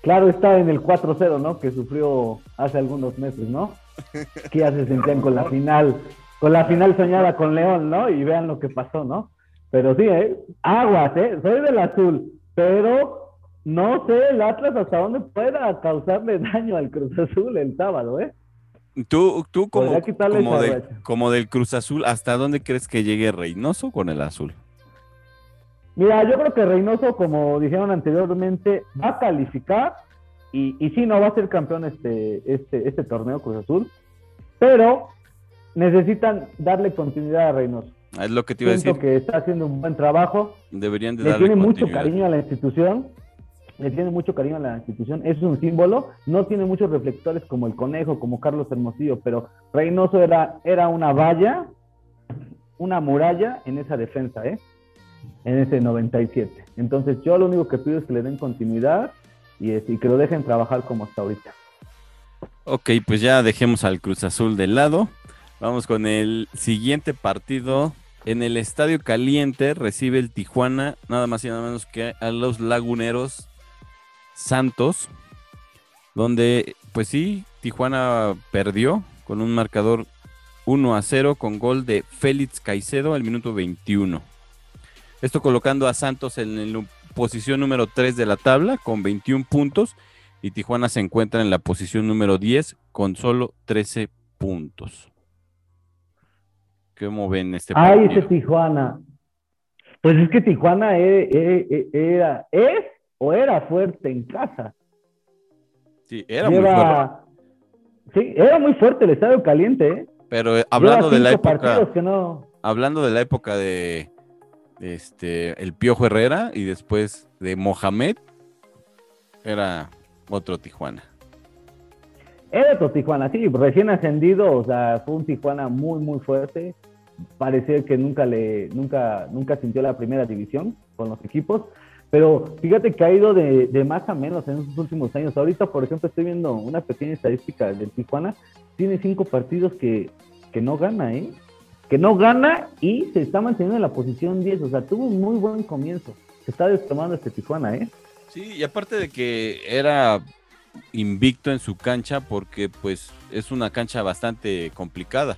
Claro 0.02 0.30
está 0.30 0.58
en 0.58 0.70
el 0.70 0.82
4-0, 0.82 1.42
¿no? 1.42 1.60
Que 1.60 1.72
sufrió 1.72 2.40
hace 2.58 2.78
algunos 2.78 3.18
meses, 3.18 3.50
¿no? 3.50 3.74
Que 4.52 4.60
ya 4.60 4.72
se 4.72 4.86
sentían 4.86 5.22
con 5.22 5.36
la 5.36 5.44
final, 5.46 5.96
con 6.40 6.54
la 6.54 6.66
final 6.66 6.96
soñada 6.96 7.36
con 7.36 7.54
León, 7.54 7.90
¿no? 7.90 8.10
Y 8.10 8.24
vean 8.24 8.48
lo 8.48 8.60
que 8.60 8.70
pasó, 8.70 9.04
¿no? 9.04 9.32
Pero 9.72 9.96
sí, 9.96 10.04
¿eh? 10.04 10.38
Aguas, 10.64 11.16
¿eh? 11.18 11.38
Soy 11.42 11.62
del 11.62 11.78
azul, 11.80 12.32
pero 12.56 13.36
no 13.66 14.06
sé 14.08 14.30
el 14.30 14.42
Atlas 14.42 14.76
hasta 14.76 15.00
dónde 15.00 15.20
pueda 15.20 15.80
causarle 15.82 16.40
daño 16.40 16.78
al 16.78 16.90
Cruz 16.90 17.18
Azul 17.20 17.58
el 17.58 17.76
sábado, 17.76 18.20
¿eh? 18.22 18.34
Tú, 19.08 19.46
tú 19.52 19.70
como, 19.70 20.02
quitarle 20.02 20.38
como, 20.38 20.62
de- 20.62 20.84
como 21.04 21.32
del 21.32 21.48
Cruz 21.48 21.74
Azul, 21.74 22.04
¿hasta 22.06 22.38
dónde 22.38 22.62
crees 22.62 22.88
que 22.88 23.04
llegue 23.04 23.32
Reynoso 23.32 23.92
con 23.92 24.10
el 24.10 24.22
azul? 24.22 24.54
Mira, 25.96 26.24
yo 26.30 26.38
creo 26.40 26.54
que 26.54 26.66
Reynoso, 26.66 27.16
como 27.16 27.60
dijeron 27.60 27.92
anteriormente, 27.92 28.84
va 29.02 29.10
a 29.10 29.20
calificar 29.20 29.94
y, 30.52 30.76
y 30.84 30.90
sí, 30.92 31.06
no 31.06 31.20
va 31.20 31.28
a 31.28 31.36
ser 31.36 31.50
campeón 31.50 31.86
este, 31.86 32.42
este, 32.52 32.88
este 32.88 33.04
torneo 33.04 33.40
Cruz 33.40 33.58
Azul, 33.58 33.92
pero 34.58 35.10
necesitan 35.76 36.48
darle 36.58 36.94
continuidad 36.94 37.50
a 37.50 37.52
Reynoso. 37.54 37.90
Es 38.20 38.32
lo 38.32 38.44
que 38.44 38.56
te 38.56 38.64
iba 38.64 38.72
a 38.72 38.76
decir. 38.76 38.98
que 38.98 39.16
está 39.18 39.38
haciendo 39.38 39.66
un 39.68 39.82
buen 39.82 39.96
trabajo, 39.96 40.56
Deberían 40.72 41.16
de 41.16 41.24
le 41.24 41.30
darle 41.32 41.48
tiene 41.48 41.62
mucho 41.62 41.88
cariño 41.92 42.26
a 42.26 42.30
la 42.30 42.38
institución, 42.38 43.08
le 43.80 43.92
tiene 43.92 44.10
mucho 44.12 44.36
cariño 44.36 44.58
a 44.58 44.60
la 44.60 44.78
institución, 44.78 45.22
es 45.26 45.42
un 45.42 45.60
símbolo, 45.60 46.10
no 46.26 46.46
tiene 46.46 46.66
muchos 46.66 46.90
reflectores 46.90 47.44
como 47.46 47.66
el 47.66 47.76
Conejo, 47.76 48.20
como 48.20 48.40
Carlos 48.40 48.68
Hermosillo, 48.70 49.20
pero 49.22 49.50
Reynoso 49.74 50.22
era, 50.22 50.60
era 50.66 50.90
una 50.90 51.14
valla, 51.14 51.66
una 52.78 53.00
muralla 53.00 53.62
en 53.66 53.78
esa 53.78 53.96
defensa, 53.96 54.46
¿eh? 54.46 54.60
En 55.46 55.60
ese 55.60 55.80
97. 55.80 56.66
Entonces 56.78 57.18
yo 57.24 57.38
lo 57.38 57.46
único 57.46 57.68
que 57.68 57.78
pido 57.78 58.00
es 58.00 58.06
que 58.06 58.14
le 58.14 58.22
den 58.22 58.38
continuidad 58.38 59.12
y, 59.60 59.74
y 59.74 59.98
que 59.98 60.08
lo 60.08 60.18
dejen 60.18 60.44
trabajar 60.44 60.84
como 60.84 61.06
hasta 61.06 61.22
ahorita. 61.22 61.52
Ok, 62.66 62.92
pues 63.06 63.22
ya 63.22 63.42
dejemos 63.44 63.84
al 63.84 64.02
Cruz 64.02 64.24
Azul 64.24 64.58
de 64.58 64.68
lado. 64.68 65.08
Vamos 65.60 65.88
con 65.88 66.06
el 66.06 66.48
siguiente 66.54 67.14
partido. 67.14 67.94
En 68.26 68.44
el 68.44 68.58
Estadio 68.58 69.00
Caliente 69.00 69.74
recibe 69.74 70.20
el 70.20 70.32
Tijuana, 70.32 70.96
nada 71.08 71.28
más 71.28 71.44
y 71.44 71.48
nada 71.48 71.62
menos 71.62 71.86
que 71.86 72.14
a 72.20 72.32
los 72.32 72.60
Laguneros 72.60 73.49
Santos, 74.40 75.10
donde, 76.16 76.76
pues 76.94 77.10
sí, 77.10 77.44
Tijuana 77.60 78.36
perdió 78.52 79.04
con 79.26 79.42
un 79.42 79.54
marcador 79.54 80.06
1 80.66 80.96
a 80.96 81.02
0 81.02 81.36
con 81.36 81.60
gol 81.60 81.86
de 81.86 82.04
Félix 82.04 82.62
Caicedo 82.62 83.14
al 83.14 83.24
minuto 83.24 83.54
21. 83.54 84.22
Esto 85.22 85.42
colocando 85.42 85.88
a 85.88 85.94
Santos 85.94 86.38
en 86.38 86.72
la 86.72 86.84
posición 87.14 87.60
número 87.60 87.88
3 87.88 88.16
de 88.16 88.26
la 88.26 88.38
tabla 88.38 88.78
con 88.78 89.04
21 89.04 89.44
puntos 89.44 89.98
y 90.42 90.52
Tijuana 90.52 90.88
se 90.88 91.02
encuentra 91.02 91.42
en 91.42 91.50
la 91.50 91.60
posición 91.60 92.08
número 92.08 92.38
10 92.38 92.78
con 92.94 93.18
solo 93.18 93.54
13 93.66 94.08
puntos. 94.38 95.12
¿Cómo 96.98 97.28
ven 97.28 97.56
este 97.56 97.74
Ay, 97.76 98.00
partido? 98.06 98.20
ese 98.22 98.30
Tijuana. 98.30 99.02
Pues 100.00 100.18
es 100.18 100.30
que 100.30 100.40
Tijuana 100.40 100.98
e- 100.98 101.24
e- 101.30 101.68
e- 101.70 102.16
era, 102.16 102.48
es 102.54 102.86
o 103.20 103.34
era 103.34 103.62
fuerte 103.62 104.10
en 104.10 104.24
casa. 104.24 104.74
Sí, 106.06 106.26
era 106.28 106.50
muy 106.50 106.62
fuerte. 106.62 107.16
Sí, 108.14 108.34
era 108.36 108.58
muy 108.58 108.74
fuerte 108.74 109.06
el 109.06 109.12
estadio 109.12 109.44
caliente, 109.44 109.88
¿eh? 109.88 110.08
Pero 110.30 110.58
eh, 110.58 110.66
hablando 110.72 111.12
de 111.12 111.20
la 111.20 111.32
época, 111.34 111.92
que 111.94 112.02
no. 112.02 112.48
hablando 112.64 113.06
de 113.06 113.12
la 113.12 113.22
época 113.22 113.56
de 113.56 114.10
este 114.80 115.62
el 115.62 115.74
Piojo 115.74 116.06
Herrera 116.06 116.52
y 116.54 116.64
después 116.64 117.30
de 117.40 117.56
Mohamed, 117.56 118.16
era 119.44 119.90
otro 120.30 120.58
Tijuana. 120.58 121.04
Era 122.52 122.74
otro 122.74 122.92
Tijuana, 122.92 123.30
sí, 123.32 123.48
recién 123.48 123.90
ascendido, 123.92 124.52
o 124.52 124.64
sea, 124.64 125.04
fue 125.06 125.16
un 125.16 125.26
Tijuana 125.26 125.68
muy, 125.68 126.00
muy 126.00 126.20
fuerte. 126.20 126.74
Parecía 127.38 127.84
que 127.84 127.98
nunca 127.98 128.26
le, 128.26 128.70
nunca, 128.70 129.28
nunca 129.32 129.58
sintió 129.58 129.82
la 129.82 129.98
primera 129.98 130.26
división 130.26 130.76
con 130.96 131.10
los 131.10 131.24
equipos. 131.24 131.66
Pero 132.12 132.56
fíjate 132.62 132.94
que 132.94 133.04
ha 133.04 133.12
ido 133.12 133.34
de, 133.34 133.68
de 133.68 133.84
más 133.84 134.10
a 134.10 134.16
menos 134.16 134.48
en 134.48 134.60
estos 134.60 134.78
últimos 134.78 135.16
años. 135.16 135.38
Ahorita, 135.38 135.68
por 135.68 135.84
ejemplo, 135.84 136.10
estoy 136.10 136.26
viendo 136.26 136.54
una 136.54 136.82
pequeña 136.82 137.14
estadística 137.14 137.72
del 137.72 137.92
Tijuana. 137.92 138.36
Tiene 138.78 138.98
cinco 138.98 139.26
partidos 139.26 139.74
que, 139.74 140.10
que 140.52 140.62
no 140.62 140.78
gana, 140.78 141.14
¿eh? 141.14 141.30
Que 141.88 141.98
no 141.98 142.16
gana 142.16 142.70
y 142.82 143.06
se 143.14 143.22
está 143.22 143.42
manteniendo 143.42 143.76
en 143.76 143.82
la 143.82 143.94
posición 143.94 144.44
10. 144.44 144.62
O 144.64 144.70
sea, 144.70 144.82
tuvo 144.82 145.06
un 145.06 145.22
muy 145.22 145.38
buen 145.38 145.64
comienzo. 145.64 146.16
Se 146.46 146.52
está 146.52 146.68
destomando 146.68 147.16
este 147.16 147.30
Tijuana, 147.30 147.76
¿eh? 147.76 147.88
Sí, 148.30 148.54
y 148.54 148.64
aparte 148.64 148.96
de 148.96 149.10
que 149.10 149.62
era 149.68 150.22
invicto 150.94 151.52
en 151.52 151.60
su 151.60 151.76
cancha 151.76 152.22
porque 152.22 152.70
pues 152.70 153.12
es 153.32 153.52
una 153.52 153.72
cancha 153.72 154.04
bastante 154.04 154.72
complicada 154.74 155.38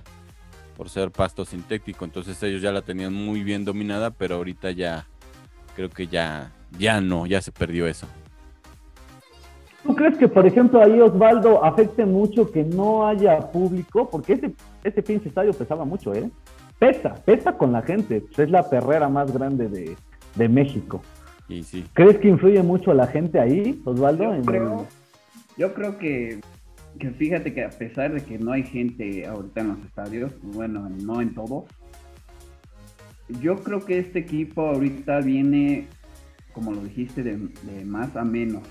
por 0.76 0.88
ser 0.88 1.10
pasto 1.10 1.44
sintético, 1.44 2.04
entonces 2.04 2.42
ellos 2.42 2.62
ya 2.62 2.72
la 2.72 2.82
tenían 2.82 3.12
muy 3.12 3.42
bien 3.42 3.64
dominada, 3.64 4.10
pero 4.10 4.36
ahorita 4.36 4.70
ya 4.72 5.06
creo 5.74 5.90
que 5.90 6.06
ya 6.06 6.52
ya 6.78 7.00
no, 7.00 7.26
ya 7.26 7.40
se 7.40 7.52
perdió 7.52 7.86
eso. 7.86 8.06
¿Tú 9.82 9.94
crees 9.96 10.16
que, 10.16 10.28
por 10.28 10.46
ejemplo, 10.46 10.80
ahí 10.80 11.00
Osvaldo 11.00 11.64
afecte 11.64 12.06
mucho 12.06 12.50
que 12.50 12.62
no 12.62 13.06
haya 13.06 13.38
público? 13.50 14.08
Porque 14.08 14.34
ese, 14.34 14.52
ese 14.84 15.02
pinche 15.02 15.28
estadio 15.28 15.52
pesaba 15.52 15.84
mucho, 15.84 16.14
¿eh? 16.14 16.30
Pesa, 16.78 17.14
pesa 17.24 17.56
con 17.58 17.72
la 17.72 17.82
gente. 17.82 18.24
Es 18.36 18.50
la 18.50 18.68
perrera 18.70 19.08
más 19.08 19.32
grande 19.32 19.68
de, 19.68 19.96
de 20.36 20.48
México. 20.48 21.02
Y 21.48 21.64
sí. 21.64 21.84
¿Crees 21.94 22.18
que 22.18 22.28
influye 22.28 22.62
mucho 22.62 22.94
la 22.94 23.08
gente 23.08 23.40
ahí, 23.40 23.80
Osvaldo? 23.84 24.24
Yo 24.24 24.34
en- 24.34 24.44
creo, 24.44 24.86
yo 25.56 25.74
creo 25.74 25.98
que, 25.98 26.40
que 27.00 27.10
fíjate 27.10 27.52
que 27.52 27.64
a 27.64 27.70
pesar 27.70 28.12
de 28.14 28.20
que 28.22 28.38
no 28.38 28.52
hay 28.52 28.62
gente 28.62 29.26
ahorita 29.26 29.60
en 29.62 29.68
los 29.68 29.78
estadios, 29.80 30.32
bueno, 30.42 30.88
no 31.02 31.20
en 31.20 31.34
todos, 31.34 31.64
yo 33.40 33.56
creo 33.56 33.80
que 33.84 33.98
este 33.98 34.20
equipo 34.20 34.62
ahorita 34.62 35.20
viene, 35.20 35.88
como 36.52 36.72
lo 36.72 36.82
dijiste, 36.82 37.22
de, 37.22 37.36
de 37.36 37.84
más 37.84 38.16
a 38.16 38.24
menos. 38.24 38.62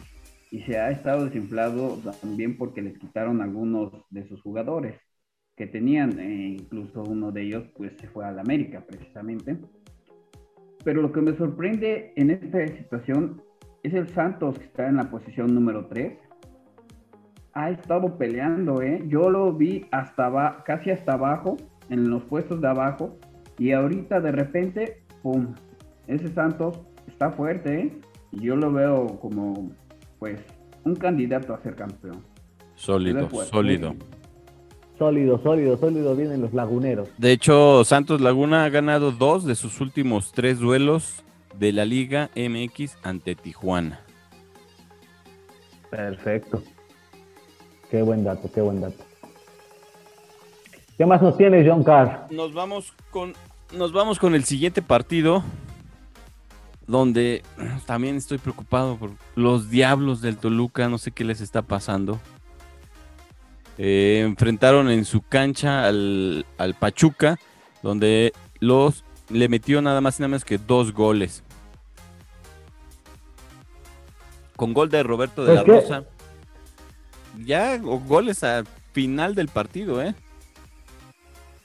Y 0.52 0.62
se 0.63 0.78
ha 0.78 0.91
estado 0.91 1.26
desinflado 1.26 1.98
también 2.22 2.58
porque 2.58 2.82
les 2.82 2.98
quitaron 2.98 3.41
algunos 3.41 3.91
de 4.10 4.28
sus 4.28 4.41
jugadores 4.41 4.96
que 5.56 5.67
tenían, 5.67 6.20
e 6.20 6.58
incluso 6.60 7.04
uno 7.04 7.32
de 7.32 7.44
ellos 7.44 7.63
pues 7.76 7.94
se 8.00 8.08
fue 8.08 8.26
al 8.26 8.39
América 8.39 8.84
precisamente. 8.88 9.58
Pero 10.84 11.02
lo 11.02 11.12
que 11.12 11.22
me 11.22 11.36
sorprende 11.38 12.13
en 12.15 12.32
esta 12.32 12.67
situación 12.67 13.41
es 13.84 13.94
el 13.94 14.10
Santos 14.10 14.58
que 14.58 14.65
está 14.65 14.88
en 14.88 14.98
la 14.98 15.10
posición 15.10 15.54
número 15.54 15.86
3. 15.88 16.17
Ha 17.54 17.70
estado 17.70 18.17
peleando, 18.17 18.82
¿eh? 18.82 19.04
Yo 19.08 19.30
lo 19.30 19.54
vi 19.54 19.86
hasta 19.91 20.63
casi 20.65 20.91
hasta 20.91 21.13
abajo, 21.13 21.58
en 21.89 22.10
los 22.10 22.24
puestos 22.24 22.62
de 22.62 22.67
abajo, 22.67 23.17
y 23.58 23.74
ahorita 23.74 24.22
de 24.22 24.32
repente, 24.32 25.04
¡pum! 25.22 25.54
Ese 26.08 26.30
Santos 26.30 26.80
está 27.21 27.38
fuerte, 27.38 27.79
¿eh? 27.79 27.91
Y 28.31 28.41
yo 28.41 28.55
lo 28.55 28.71
veo 28.71 29.19
como, 29.19 29.71
pues, 30.17 30.39
un 30.84 30.95
candidato 30.95 31.53
a 31.53 31.62
ser 31.62 31.75
campeón. 31.75 32.23
Sólido, 32.73 33.29
sólido. 33.45 33.93
Sólido, 34.97 35.39
sólido, 35.43 35.77
sólido 35.77 36.15
vienen 36.15 36.41
los 36.41 36.51
laguneros. 36.51 37.10
De 37.19 37.31
hecho, 37.31 37.84
Santos 37.84 38.21
Laguna 38.21 38.65
ha 38.65 38.69
ganado 38.69 39.12
dos 39.12 39.45
de 39.45 39.53
sus 39.53 39.81
últimos 39.81 40.31
tres 40.31 40.57
duelos 40.57 41.23
de 41.60 41.71
la 41.71 41.86
Liga 41.86 42.31
MX 42.36 42.97
ante 43.03 43.36
Tijuana. 43.36 43.99
Perfecto. 45.91 46.63
Qué 47.91 48.01
buen 48.01 48.23
dato, 48.23 48.49
qué 48.51 48.62
buen 48.62 48.81
dato. 48.81 49.03
¿Qué 50.97 51.05
más 51.05 51.21
nos 51.21 51.38
tienes, 51.38 51.67
John 51.69 51.84
Carr? 51.84 52.27
Nos 52.31 52.51
vamos 52.53 52.93
con 53.12 53.34
nos 53.77 53.93
vamos 53.93 54.19
con 54.19 54.36
el 54.36 54.43
siguiente 54.43 54.81
partido 54.81 55.43
donde 56.91 57.41
también 57.88 58.17
estoy 58.17 58.38
preocupado 58.38 58.97
por 58.97 59.12
los 59.36 59.69
Diablos 59.69 60.21
del 60.21 60.38
Toluca, 60.38 60.89
no 60.89 60.97
sé 60.97 61.12
qué 61.12 61.23
les 61.23 61.41
está 61.41 61.63
pasando. 61.63 62.19
Eh, 63.77 64.21
enfrentaron 64.23 64.91
en 64.91 65.06
su 65.06 65.21
cancha 65.21 65.88
al, 65.88 66.45
al 66.58 66.75
Pachuca, 66.75 67.39
donde 67.82 68.34
los 68.60 69.04
le 69.30 69.47
metió 69.47 69.82
nada 69.82 70.01
más 70.01 70.19
y 70.19 70.21
nada 70.21 70.27
menos 70.27 70.45
que 70.45 70.58
dos 70.60 70.93
goles. 70.93 71.43
Con 74.56 74.73
gol 74.73 74.89
de 74.89 75.01
Roberto 75.01 75.45
de 75.45 75.56
la 75.56 75.63
Rosa. 75.63 76.04
Ya 77.43 77.80
o 77.84 77.99
goles 77.99 78.43
al 78.43 78.67
final 78.91 79.34
del 79.34 79.47
partido, 79.47 80.04
¿eh? 80.04 80.13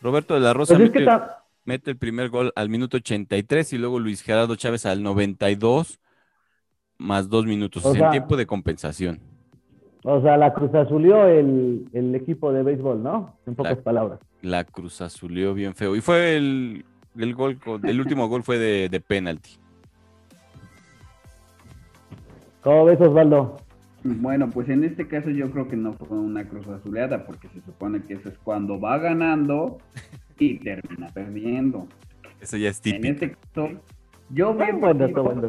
Roberto 0.00 0.34
de 0.34 0.40
la 0.40 0.54
Rosa 0.54 0.76
Pues 0.76 0.92
mete- 1.66 1.90
el 1.90 1.98
primer 1.98 2.30
gol 2.30 2.52
al 2.56 2.68
minuto 2.70 2.96
83 2.96 3.72
y 3.74 3.78
luego 3.78 3.98
Luis 3.98 4.22
Gerardo 4.22 4.56
Chávez 4.56 4.86
al 4.86 5.02
92 5.02 6.00
más 6.98 7.28
dos 7.28 7.44
minutos, 7.44 7.84
O 7.84 7.92
sea, 7.92 8.06
en 8.06 8.10
tiempo 8.12 8.36
de 8.36 8.46
compensación. 8.46 9.20
o 10.02 10.22
sea, 10.22 10.36
la 10.38 10.54
Cruz 10.54 10.74
Azulió 10.74 11.26
el, 11.26 11.88
el 11.92 12.14
equipo 12.14 12.52
de 12.52 12.62
béisbol, 12.62 13.02
¿no? 13.02 13.36
En 13.46 13.54
pocas 13.54 13.76
La- 13.76 13.82
palabras. 13.82 14.20
La 14.40 14.64
Cruz 14.64 15.00
Azulió 15.02 15.52
bien 15.52 15.74
feo. 15.74 15.94
Y 15.96 16.00
fue 16.00 16.36
el, 16.36 16.84
el 17.18 17.34
gol, 17.34 17.58
el 17.82 18.00
último 18.00 18.28
gol 18.28 18.42
fue 18.44 18.58
de, 18.58 18.88
de 18.88 19.00
penalti. 19.00 19.58
¿Cómo 22.62 22.84
ves, 22.86 23.00
Osvaldo? 23.00 23.58
Bueno, 24.06 24.50
pues 24.52 24.68
en 24.68 24.84
este 24.84 25.08
caso 25.08 25.30
yo 25.30 25.50
creo 25.50 25.68
que 25.68 25.76
no 25.76 25.94
fue 25.94 26.18
una 26.18 26.48
cruz 26.48 26.66
azuleada, 26.68 27.24
porque 27.26 27.48
se 27.50 27.62
supone 27.62 28.04
que 28.06 28.14
eso 28.14 28.28
es 28.28 28.38
cuando 28.38 28.80
va 28.80 28.98
ganando 28.98 29.78
y 30.38 30.60
termina 30.60 31.12
perdiendo. 31.12 31.88
Eso 32.40 32.56
ya 32.56 32.70
es 32.70 32.80
En 32.88 33.04
típico. 33.04 33.06
este 33.06 33.32
caso, 33.36 33.82
yo 34.28 34.56
vi 34.56 34.70
un 34.70 34.80
Buen 34.80 34.98
dato, 34.98 35.22
partido 35.22 35.48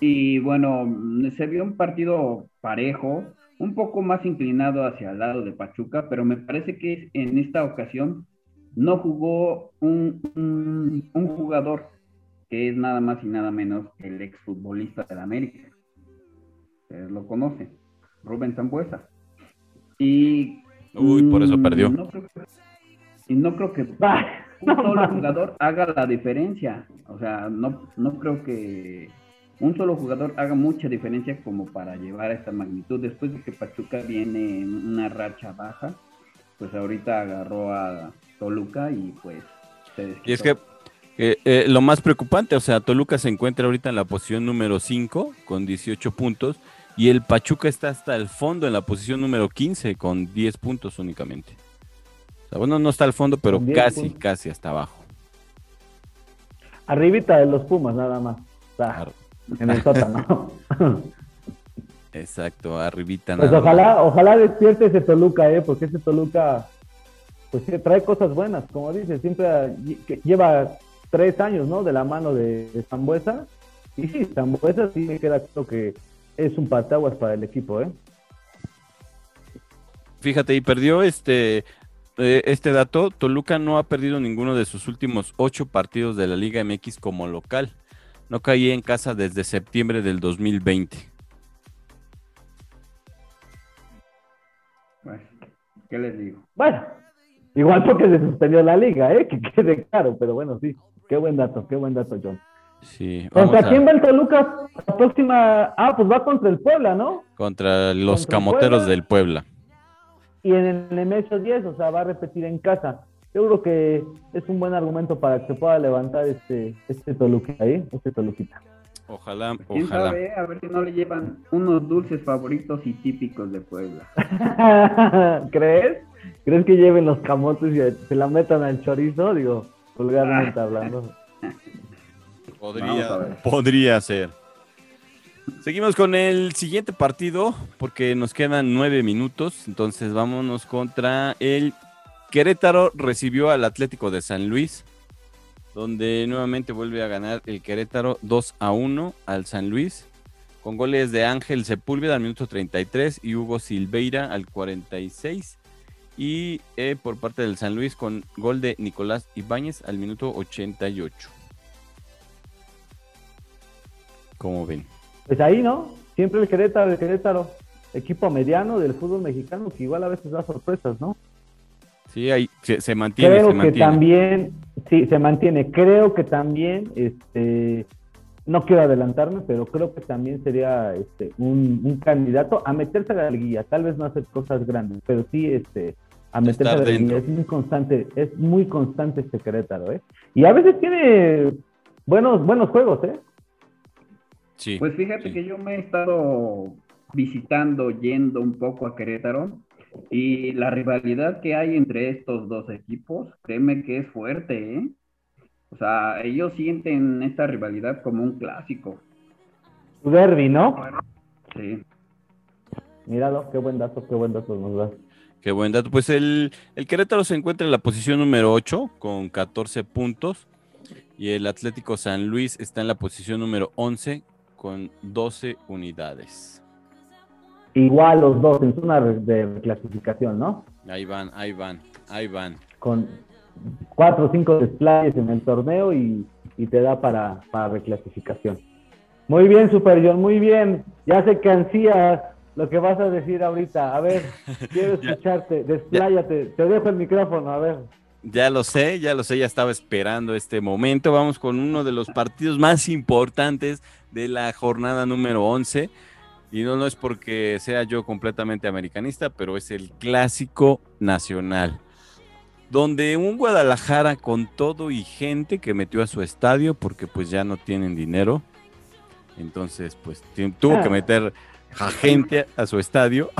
y 0.00 0.38
bueno, 0.40 1.30
se 1.36 1.46
vio 1.46 1.64
un 1.64 1.76
partido 1.76 2.48
parejo, 2.60 3.34
un 3.58 3.74
poco 3.74 4.02
más 4.02 4.24
inclinado 4.26 4.84
hacia 4.86 5.10
el 5.12 5.18
lado 5.20 5.42
de 5.44 5.52
Pachuca, 5.52 6.08
pero 6.08 6.24
me 6.24 6.36
parece 6.38 6.78
que 6.78 7.10
en 7.14 7.38
esta 7.38 7.64
ocasión 7.64 8.26
no 8.74 8.98
jugó 8.98 9.72
un, 9.80 10.20
un, 10.36 11.10
un 11.14 11.28
jugador 11.28 11.90
que 12.50 12.68
es 12.70 12.76
nada 12.76 13.00
más 13.00 13.22
y 13.24 13.28
nada 13.28 13.50
menos 13.52 13.88
que 13.98 14.08
el 14.08 14.22
exfutbolista 14.22 15.04
del 15.08 15.18
América. 15.20 15.70
Ustedes 16.82 17.10
lo 17.10 17.26
conocen, 17.26 17.76
Rubén 18.24 18.54
Zambuesa. 18.54 19.02
Y 19.98 20.62
Uy, 20.94 21.22
por 21.24 21.42
eso 21.42 21.56
mm, 21.56 21.62
perdió. 21.62 21.88
no 21.90 22.08
creo 22.08 22.22
que- 22.22 22.42
y 23.28 23.34
no 23.34 23.56
creo 23.56 23.72
que 23.72 23.82
un 23.82 24.76
solo 24.76 25.08
jugador 25.08 25.56
haga 25.58 25.86
la 25.96 26.06
diferencia. 26.06 26.86
O 27.08 27.18
sea, 27.18 27.48
no, 27.50 27.88
no 27.96 28.12
creo 28.18 28.42
que 28.44 29.08
un 29.60 29.76
solo 29.76 29.94
jugador 29.96 30.34
haga 30.36 30.54
mucha 30.54 30.88
diferencia 30.88 31.40
como 31.42 31.66
para 31.66 31.96
llevar 31.96 32.30
a 32.30 32.34
esta 32.34 32.52
magnitud. 32.52 33.00
Después 33.00 33.32
de 33.32 33.40
que 33.42 33.52
Pachuca 33.52 33.98
viene 34.02 34.60
en 34.60 34.88
una 34.88 35.08
racha 35.08 35.52
baja, 35.52 35.94
pues 36.58 36.74
ahorita 36.74 37.20
agarró 37.22 37.72
a 37.72 38.12
Toluca 38.38 38.90
y 38.90 39.14
pues 39.22 39.42
se. 39.96 40.16
Y 40.24 40.32
es 40.32 40.42
que 40.42 40.56
eh, 41.18 41.36
eh, 41.44 41.66
lo 41.68 41.80
más 41.80 42.00
preocupante, 42.00 42.56
o 42.56 42.60
sea, 42.60 42.80
Toluca 42.80 43.18
se 43.18 43.28
encuentra 43.28 43.66
ahorita 43.66 43.88
en 43.88 43.94
la 43.96 44.04
posición 44.04 44.44
número 44.46 44.80
5 44.80 45.32
con 45.44 45.64
18 45.66 46.10
puntos 46.12 46.58
y 46.96 47.08
el 47.08 47.22
Pachuca 47.22 47.68
está 47.68 47.88
hasta 47.88 48.14
el 48.16 48.28
fondo 48.28 48.66
en 48.66 48.72
la 48.72 48.82
posición 48.82 49.20
número 49.20 49.48
15 49.48 49.94
con 49.96 50.32
10 50.32 50.56
puntos 50.58 50.98
únicamente. 50.98 51.52
O 52.46 52.48
sea, 52.50 52.58
bueno, 52.58 52.78
no 52.78 52.90
está 52.90 53.04
al 53.04 53.12
fondo, 53.12 53.36
pero 53.38 53.58
Con 53.58 53.66
10 53.66 53.78
casi, 53.78 54.00
puntos. 54.02 54.18
casi 54.18 54.50
hasta 54.50 54.70
abajo. 54.70 54.96
Arribita 56.86 57.38
de 57.38 57.46
los 57.46 57.62
Pumas, 57.64 57.94
nada 57.94 58.20
más. 58.20 58.36
O 58.38 58.76
sea, 58.76 59.06
en 59.58 59.70
el 59.70 59.82
sótano. 59.82 60.52
Exacto, 62.12 62.78
arribita 62.78 63.36
Pues 63.38 63.50
más. 63.50 63.60
ojalá, 63.60 64.02
ojalá 64.02 64.36
despierte 64.36 64.86
ese 64.86 65.00
Toluca, 65.00 65.50
¿eh? 65.50 65.62
Porque 65.62 65.86
ese 65.86 65.98
Toluca, 65.98 66.66
pues 67.50 67.62
trae 67.82 68.04
cosas 68.04 68.34
buenas, 68.34 68.64
como 68.70 68.92
dices, 68.92 69.20
siempre 69.22 69.74
lleva 70.24 70.72
tres 71.10 71.40
años, 71.40 71.66
¿no? 71.68 71.82
De 71.82 71.92
la 71.92 72.04
mano 72.04 72.34
de, 72.34 72.70
de 72.72 72.82
Zambuesa. 72.82 73.46
Y 73.96 74.08
sí, 74.08 74.24
Zambuesa 74.34 74.90
sí 74.92 75.00
me 75.00 75.18
queda 75.18 75.40
claro 75.40 75.66
que 75.66 75.94
es 76.36 76.56
un 76.58 76.68
pataguas 76.68 77.14
para 77.16 77.34
el 77.34 77.44
equipo, 77.44 77.80
¿eh? 77.80 77.90
Fíjate, 80.20 80.54
y 80.54 80.60
perdió 80.60 81.02
este, 81.02 81.64
eh, 82.18 82.42
este 82.44 82.72
dato. 82.72 83.10
Toluca 83.10 83.58
no 83.58 83.78
ha 83.78 83.82
perdido 83.82 84.20
ninguno 84.20 84.54
de 84.54 84.64
sus 84.64 84.86
últimos 84.86 85.34
ocho 85.36 85.66
partidos 85.66 86.16
de 86.16 86.26
la 86.28 86.36
Liga 86.36 86.62
MX 86.62 86.98
como 86.98 87.26
local. 87.26 87.72
No 88.28 88.40
caía 88.40 88.72
en 88.72 88.82
casa 88.82 89.14
desde 89.14 89.44
septiembre 89.44 90.00
del 90.00 90.20
2020. 90.20 90.96
Pues, 95.02 95.20
¿Qué 95.90 95.98
les 95.98 96.16
digo? 96.16 96.42
Bueno, 96.54 96.84
igual 97.54 97.84
porque 97.84 98.08
se 98.08 98.20
suspendió 98.20 98.62
la 98.62 98.76
liga, 98.76 99.12
¿eh? 99.12 99.26
Que 99.30 99.40
quede 99.40 99.84
claro, 99.86 100.16
pero 100.18 100.34
bueno, 100.34 100.58
sí. 100.60 100.76
Qué 101.08 101.16
buen 101.16 101.36
dato, 101.36 101.66
qué 101.68 101.76
buen 101.76 101.94
dato, 101.94 102.18
John. 102.22 102.40
Sí, 102.82 103.28
¿Contra 103.32 103.60
a- 103.60 103.68
quién 103.68 103.86
va 103.86 103.92
el 103.92 104.00
Toluca? 104.00 104.56
La 104.86 104.96
próxima. 104.96 105.62
Ah, 105.76 105.94
pues 105.96 106.10
va 106.10 106.24
contra 106.24 106.50
el 106.50 106.58
Puebla, 106.58 106.94
¿no? 106.94 107.22
contra 107.36 107.94
los 107.94 108.22
Contra 108.22 108.38
camoteros 108.38 108.78
Puebla. 108.80 108.90
del 108.90 109.04
Puebla. 109.04 109.44
Y 110.42 110.52
en 110.52 110.86
el 110.90 111.06
MX 111.06 111.42
10, 111.42 111.64
o 111.66 111.74
sea, 111.76 111.90
va 111.90 112.00
a 112.00 112.04
repetir 112.04 112.44
en 112.44 112.58
casa. 112.58 113.02
Yo 113.34 113.46
creo 113.46 113.62
que 113.62 114.04
es 114.34 114.44
un 114.48 114.58
buen 114.60 114.74
argumento 114.74 115.18
para 115.20 115.46
que 115.46 115.54
pueda 115.54 115.78
levantar 115.78 116.26
este, 116.26 116.74
este 116.88 117.14
Toluca 117.14 117.54
ahí, 117.60 117.84
este 117.92 118.10
Toluquita. 118.12 118.60
Ojalá, 119.08 119.56
¿Quién 119.68 119.84
ojalá. 119.84 120.06
sabe? 120.06 120.32
A 120.36 120.46
ver 120.46 120.60
si 120.60 120.66
no 120.66 120.82
le 120.82 120.92
llevan 120.92 121.38
unos 121.50 121.86
dulces 121.88 122.22
favoritos 122.24 122.80
y 122.84 122.92
típicos 122.94 123.50
de 123.52 123.60
Puebla. 123.60 124.08
¿Crees? 125.52 125.98
¿Crees 126.44 126.64
que 126.66 126.76
lleven 126.76 127.04
los 127.06 127.18
camotes 127.20 127.74
y 127.74 128.06
se 128.06 128.14
la 128.14 128.26
metan 128.28 128.62
al 128.62 128.82
chorizo? 128.82 129.34
Digo, 129.34 129.66
vulgarmente 129.96 130.58
Ah. 130.58 130.64
hablando. 130.64 131.12
Podría, 132.62 133.42
podría 133.42 134.00
ser. 134.00 134.30
Seguimos 135.64 135.96
con 135.96 136.14
el 136.14 136.54
siguiente 136.54 136.92
partido 136.92 137.56
porque 137.76 138.14
nos 138.14 138.34
quedan 138.34 138.72
nueve 138.72 139.02
minutos. 139.02 139.66
Entonces 139.66 140.12
vámonos 140.12 140.64
contra 140.64 141.34
el 141.40 141.74
Querétaro. 142.30 142.92
Recibió 142.94 143.50
al 143.50 143.64
Atlético 143.64 144.12
de 144.12 144.22
San 144.22 144.48
Luis, 144.48 144.84
donde 145.74 146.24
nuevamente 146.28 146.72
vuelve 146.72 147.02
a 147.02 147.08
ganar 147.08 147.42
el 147.46 147.62
Querétaro 147.62 148.20
2 148.22 148.54
a 148.60 148.70
1 148.70 149.12
al 149.26 149.44
San 149.44 149.68
Luis, 149.68 150.06
con 150.62 150.76
goles 150.76 151.10
de 151.10 151.24
Ángel 151.24 151.64
Sepúlveda 151.64 152.14
al 152.14 152.20
minuto 152.20 152.46
33 152.46 153.18
y 153.24 153.34
Hugo 153.34 153.58
Silveira 153.58 154.26
al 154.26 154.46
46. 154.46 155.58
Y 156.16 156.60
eh, 156.76 156.94
por 156.94 157.16
parte 157.16 157.42
del 157.42 157.56
San 157.56 157.74
Luis 157.74 157.96
con 157.96 158.24
gol 158.36 158.60
de 158.60 158.76
Nicolás 158.78 159.26
Ibáñez 159.34 159.82
al 159.84 159.98
minuto 159.98 160.32
88. 160.32 161.41
¿Cómo 164.42 164.66
ven? 164.66 164.84
Pues 165.28 165.40
ahí, 165.40 165.62
¿no? 165.62 165.86
Siempre 166.16 166.40
el 166.40 166.48
Querétaro, 166.48 166.90
el 166.90 166.98
Querétaro, 166.98 167.46
equipo 167.94 168.28
mediano 168.28 168.80
del 168.80 168.92
fútbol 168.92 169.22
mexicano 169.22 169.70
que 169.70 169.84
igual 169.84 170.02
a 170.02 170.08
veces 170.08 170.32
da 170.32 170.42
sorpresas, 170.42 171.00
¿no? 171.00 171.16
Sí, 172.08 172.28
ahí 172.32 172.50
se, 172.62 172.80
se 172.80 172.94
mantiene, 172.96 173.36
Creo 173.36 173.52
se 173.52 173.58
que 173.60 173.78
también, 173.78 174.50
sí, 174.90 175.06
se 175.06 175.18
mantiene. 175.20 175.70
Creo 175.70 176.12
que 176.12 176.24
también, 176.24 176.90
este, 176.96 177.86
no 178.44 178.64
quiero 178.66 178.82
adelantarme, 178.82 179.42
pero 179.46 179.64
creo 179.64 179.94
que 179.94 180.00
también 180.00 180.42
sería 180.42 180.94
este, 180.96 181.30
un, 181.38 181.80
un 181.84 181.96
candidato 181.98 182.62
a 182.66 182.72
meterse 182.72 183.12
a 183.12 183.16
la 183.16 183.30
liguilla. 183.30 183.62
Tal 183.62 183.84
vez 183.84 183.96
no 183.96 184.04
hacer 184.06 184.24
cosas 184.24 184.66
grandes, 184.66 185.00
pero 185.06 185.24
sí 185.30 185.46
este, 185.46 185.94
a 186.32 186.40
meterse 186.40 186.64
Estar 186.64 186.76
a 186.78 186.80
la 186.80 186.84
dentro. 186.84 187.16
liguilla. 187.16 187.18
Es 187.18 187.28
muy 187.28 187.44
constante, 187.44 188.06
es 188.16 188.36
muy 188.36 188.66
constante 188.66 189.20
este 189.20 189.38
Querétaro, 189.38 189.92
¿eh? 189.92 190.00
Y 190.34 190.44
a 190.44 190.52
veces 190.52 190.78
tiene 190.80 191.52
buenos, 192.04 192.44
buenos 192.44 192.68
juegos, 192.70 193.04
¿eh? 193.04 193.18
Sí, 194.62 194.78
Pues 194.78 194.94
fíjate 194.94 195.24
sí. 195.24 195.32
que 195.32 195.44
yo 195.44 195.58
me 195.58 195.74
he 195.76 195.80
estado 195.80 196.74
visitando, 197.12 197.90
yendo 197.90 198.40
un 198.40 198.58
poco 198.58 198.86
a 198.86 198.94
Querétaro 198.96 199.58
y 200.10 200.52
la 200.52 200.70
rivalidad 200.70 201.40
que 201.40 201.54
hay 201.54 201.76
entre 201.76 202.10
estos 202.10 202.48
dos 202.48 202.70
equipos, 202.70 203.28
créeme 203.42 203.82
que 203.82 203.98
es 203.98 204.08
fuerte, 204.08 204.76
¿eh? 204.76 204.88
O 205.70 205.76
sea, 205.76 206.20
ellos 206.22 206.52
sienten 206.54 207.22
esta 207.22 207.46
rivalidad 207.46 208.02
como 208.02 208.22
un 208.22 208.38
clásico. 208.38 208.98
Su 210.02 210.10
derby, 210.10 210.48
¿no? 210.48 210.76
Sí. 211.56 211.82
Míralo, 213.06 213.50
qué 213.50 213.58
buen 213.58 213.78
dato, 213.78 214.06
qué 214.06 214.14
buen 214.14 214.32
dato 214.32 214.54
nos 214.54 214.76
das. 214.76 215.00
Qué 215.40 215.50
buen 215.50 215.72
dato. 215.72 215.90
Pues 215.90 216.08
el, 216.08 216.52
el 216.76 216.86
Querétaro 216.86 217.24
se 217.24 217.34
encuentra 217.34 217.66
en 217.66 217.72
la 217.72 217.78
posición 217.78 218.20
número 218.20 218.52
8 218.52 218.90
con 218.98 219.28
14 219.28 219.82
puntos 219.84 220.46
y 221.18 221.30
el 221.30 221.46
Atlético 221.46 221.96
San 221.96 222.28
Luis 222.28 222.58
está 222.60 222.80
en 222.80 222.88
la 222.88 222.94
posición 222.96 223.40
número 223.40 223.72
11 223.74 224.22
con 224.62 224.92
12 225.02 225.56
unidades. 225.66 226.62
Igual 227.74 228.20
los 228.20 228.40
dos 228.40 228.62
en 228.62 228.72
zona 228.76 229.00
de 229.00 229.60
clasificación, 229.60 230.38
¿no? 230.38 230.64
Ahí 230.88 231.04
van, 231.04 231.32
ahí 231.34 231.52
van, 231.52 231.80
ahí 232.08 232.28
van. 232.28 232.54
con 232.78 233.08
cuatro 233.96 234.26
o 234.26 234.30
cinco 234.30 234.60
desplayes 234.60 235.16
en 235.16 235.30
el 235.30 235.40
torneo 235.40 235.92
y, 235.92 236.24
y 236.56 236.66
te 236.68 236.80
da 236.80 237.00
para, 237.00 237.40
para 237.50 237.70
reclasificación. 237.70 238.60
Muy 239.26 239.48
bien, 239.48 239.68
Super 239.68 240.00
John, 240.06 240.20
muy 240.20 240.38
bien. 240.38 240.84
Ya 241.06 241.24
sé 241.24 241.40
que 241.40 241.50
ansías 241.50 242.20
lo 242.54 242.68
que 242.70 242.78
vas 242.78 243.00
a 243.00 243.10
decir 243.10 243.42
ahorita. 243.42 243.96
A 243.96 244.00
ver, 244.00 244.22
quiero 244.72 244.94
escucharte. 244.94 245.64
Despláyate. 245.64 246.52
Te 246.56 246.66
dejo 246.66 246.88
el 246.88 246.96
micrófono, 246.96 247.50
a 247.50 247.58
ver. 247.58 247.78
Ya 248.24 248.50
lo 248.50 248.62
sé, 248.62 249.00
ya 249.00 249.14
lo 249.14 249.24
sé, 249.24 249.38
ya 249.38 249.46
estaba 249.46 249.72
esperando 249.72 250.34
este 250.34 250.60
momento. 250.60 251.10
Vamos 251.10 251.40
con 251.40 251.58
uno 251.58 251.82
de 251.82 251.90
los 251.90 252.06
partidos 252.08 252.58
más 252.58 252.88
importantes 252.88 253.82
de 254.12 254.28
la 254.28 254.52
jornada 254.52 255.06
número 255.06 255.44
11. 255.44 255.90
Y 256.52 256.62
no, 256.62 256.76
no 256.76 256.86
es 256.86 256.94
porque 256.94 257.58
sea 257.60 257.82
yo 257.82 258.04
completamente 258.04 258.68
americanista, 258.68 259.30
pero 259.30 259.56
es 259.56 259.70
el 259.72 259.90
clásico 259.92 260.80
nacional. 261.00 261.80
Donde 262.70 263.16
un 263.16 263.38
Guadalajara 263.38 264.16
con 264.16 264.46
todo 264.46 264.90
y 264.90 265.02
gente 265.02 265.58
que 265.58 265.74
metió 265.74 266.02
a 266.02 266.06
su 266.06 266.22
estadio 266.22 266.74
porque 266.74 267.06
pues 267.06 267.28
ya 267.28 267.42
no 267.42 267.56
tienen 267.56 267.96
dinero. 267.96 268.40
Entonces 269.36 269.96
pues 269.96 270.22
tuvo 270.60 270.80
que 270.82 270.90
meter 270.90 271.32
a 271.78 271.90
gente 271.90 272.46
a 272.56 272.66
su 272.66 272.78
estadio. 272.78 273.30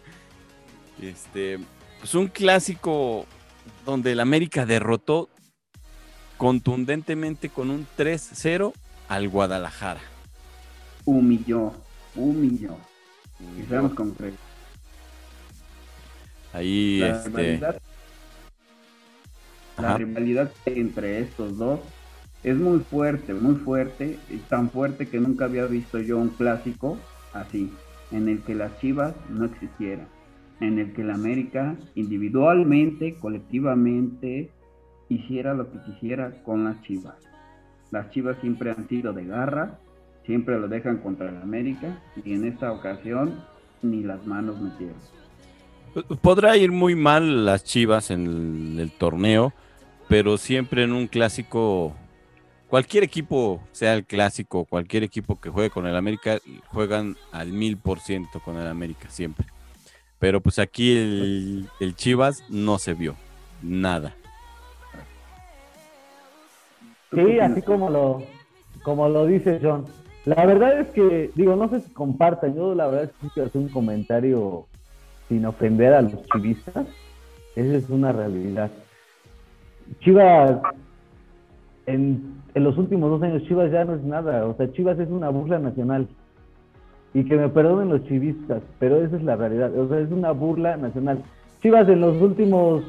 este, 1.00 1.58
pues 2.00 2.14
un 2.14 2.26
clásico 2.26 3.26
donde 3.84 4.12
el 4.12 4.20
América 4.20 4.66
derrotó 4.66 5.28
contundentemente 6.36 7.48
con 7.48 7.70
un 7.70 7.86
3-0 7.98 8.72
al 9.08 9.28
Guadalajara. 9.28 10.00
Humilló, 11.04 11.72
humilló. 12.14 12.76
Y 13.58 13.66
seamos 13.68 13.94
concretos. 13.94 14.38
Ahí, 16.52 16.98
La 16.98 17.08
este, 17.08 17.28
rivalidad, 17.28 17.82
la 19.78 19.96
rivalidad 19.96 20.50
entre 20.66 21.20
estos 21.20 21.56
dos 21.56 21.80
es 22.42 22.56
muy 22.56 22.80
fuerte, 22.80 23.34
muy 23.34 23.56
fuerte, 23.56 24.18
tan 24.48 24.70
fuerte 24.70 25.08
que 25.08 25.20
nunca 25.20 25.44
había 25.44 25.66
visto 25.66 25.98
yo 25.98 26.18
un 26.18 26.30
clásico 26.30 26.98
así, 27.32 27.72
en 28.10 28.28
el 28.28 28.42
que 28.42 28.54
las 28.54 28.78
Chivas 28.80 29.14
no 29.28 29.44
existieran, 29.44 30.08
en 30.60 30.78
el 30.78 30.92
que 30.92 31.04
la 31.04 31.14
América 31.14 31.76
individualmente, 31.94 33.16
colectivamente, 33.16 34.50
hiciera 35.08 35.54
lo 35.54 35.70
que 35.70 35.78
quisiera 35.86 36.42
con 36.44 36.64
las 36.64 36.80
Chivas. 36.82 37.16
Las 37.90 38.10
Chivas 38.10 38.36
siempre 38.40 38.70
han 38.70 38.88
sido 38.88 39.12
de 39.12 39.24
garra, 39.24 39.78
siempre 40.24 40.58
lo 40.60 40.68
dejan 40.68 40.98
contra 40.98 41.32
la 41.32 41.42
América 41.42 42.00
y 42.24 42.34
en 42.34 42.44
esta 42.44 42.72
ocasión 42.72 43.34
ni 43.82 44.02
las 44.02 44.24
manos 44.26 44.60
metieron. 44.60 44.96
Podrá 46.20 46.56
ir 46.56 46.70
muy 46.70 46.94
mal 46.94 47.44
las 47.44 47.64
Chivas 47.64 48.10
en 48.10 48.26
el, 48.26 48.80
el 48.80 48.92
torneo, 48.92 49.52
pero 50.08 50.38
siempre 50.38 50.84
en 50.84 50.92
un 50.92 51.08
clásico, 51.08 51.96
cualquier 52.68 53.02
equipo, 53.02 53.60
sea 53.72 53.94
el 53.94 54.04
clásico, 54.04 54.66
cualquier 54.66 55.02
equipo 55.02 55.40
que 55.40 55.50
juegue 55.50 55.70
con 55.70 55.86
el 55.86 55.96
América, 55.96 56.38
juegan 56.68 57.16
al 57.32 57.48
mil 57.48 57.76
por 57.76 57.98
ciento 57.98 58.40
con 58.40 58.56
el 58.56 58.68
América, 58.68 59.08
siempre. 59.08 59.46
Pero 60.20 60.40
pues 60.40 60.58
aquí 60.58 60.96
el, 60.96 61.68
el 61.80 61.96
Chivas 61.96 62.44
no 62.50 62.78
se 62.78 62.94
vio, 62.94 63.16
nada. 63.62 64.14
¿Tú 67.10 67.16
qué 67.16 67.24
Sí, 67.24 67.38
así 67.40 67.62
como 67.62 67.90
lo, 67.90 68.22
como 68.82 69.08
lo 69.08 69.26
dice 69.26 69.58
John. 69.60 69.86
La 70.26 70.44
verdad 70.44 70.78
es 70.78 70.88
que, 70.90 71.30
digo, 71.34 71.56
no 71.56 71.70
sé 71.70 71.80
si 71.80 71.90
compartan, 71.90 72.54
yo 72.54 72.74
la 72.74 72.86
verdad 72.86 73.04
es 73.04 73.10
que 73.12 73.28
quiero 73.34 73.48
hacer 73.48 73.62
un 73.62 73.68
comentario 73.70 74.66
sin 75.28 75.46
ofender 75.46 75.94
a 75.94 76.02
los 76.02 76.22
chivistas. 76.26 76.86
Esa 77.56 77.76
es 77.76 77.88
una 77.88 78.12
realidad. 78.12 78.70
Chivas, 80.00 80.60
en, 81.86 82.42
en 82.54 82.64
los 82.64 82.76
últimos 82.76 83.10
dos 83.10 83.22
años, 83.22 83.42
Chivas 83.44 83.72
ya 83.72 83.84
no 83.84 83.94
es 83.94 84.02
nada. 84.02 84.46
O 84.46 84.54
sea, 84.54 84.70
Chivas 84.70 84.98
es 84.98 85.08
una 85.08 85.30
burla 85.30 85.58
nacional. 85.58 86.06
Y 87.12 87.24
que 87.24 87.36
me 87.36 87.48
perdonen 87.48 87.88
los 87.88 88.04
chivistas, 88.06 88.62
pero 88.78 89.02
esa 89.04 89.16
es 89.16 89.22
la 89.22 89.36
realidad. 89.36 89.76
O 89.76 89.88
sea, 89.88 89.98
es 89.98 90.10
una 90.10 90.30
burla 90.30 90.76
nacional. 90.76 91.22
Chivas 91.60 91.88
en 91.88 92.00
los 92.00 92.20
últimos 92.22 92.84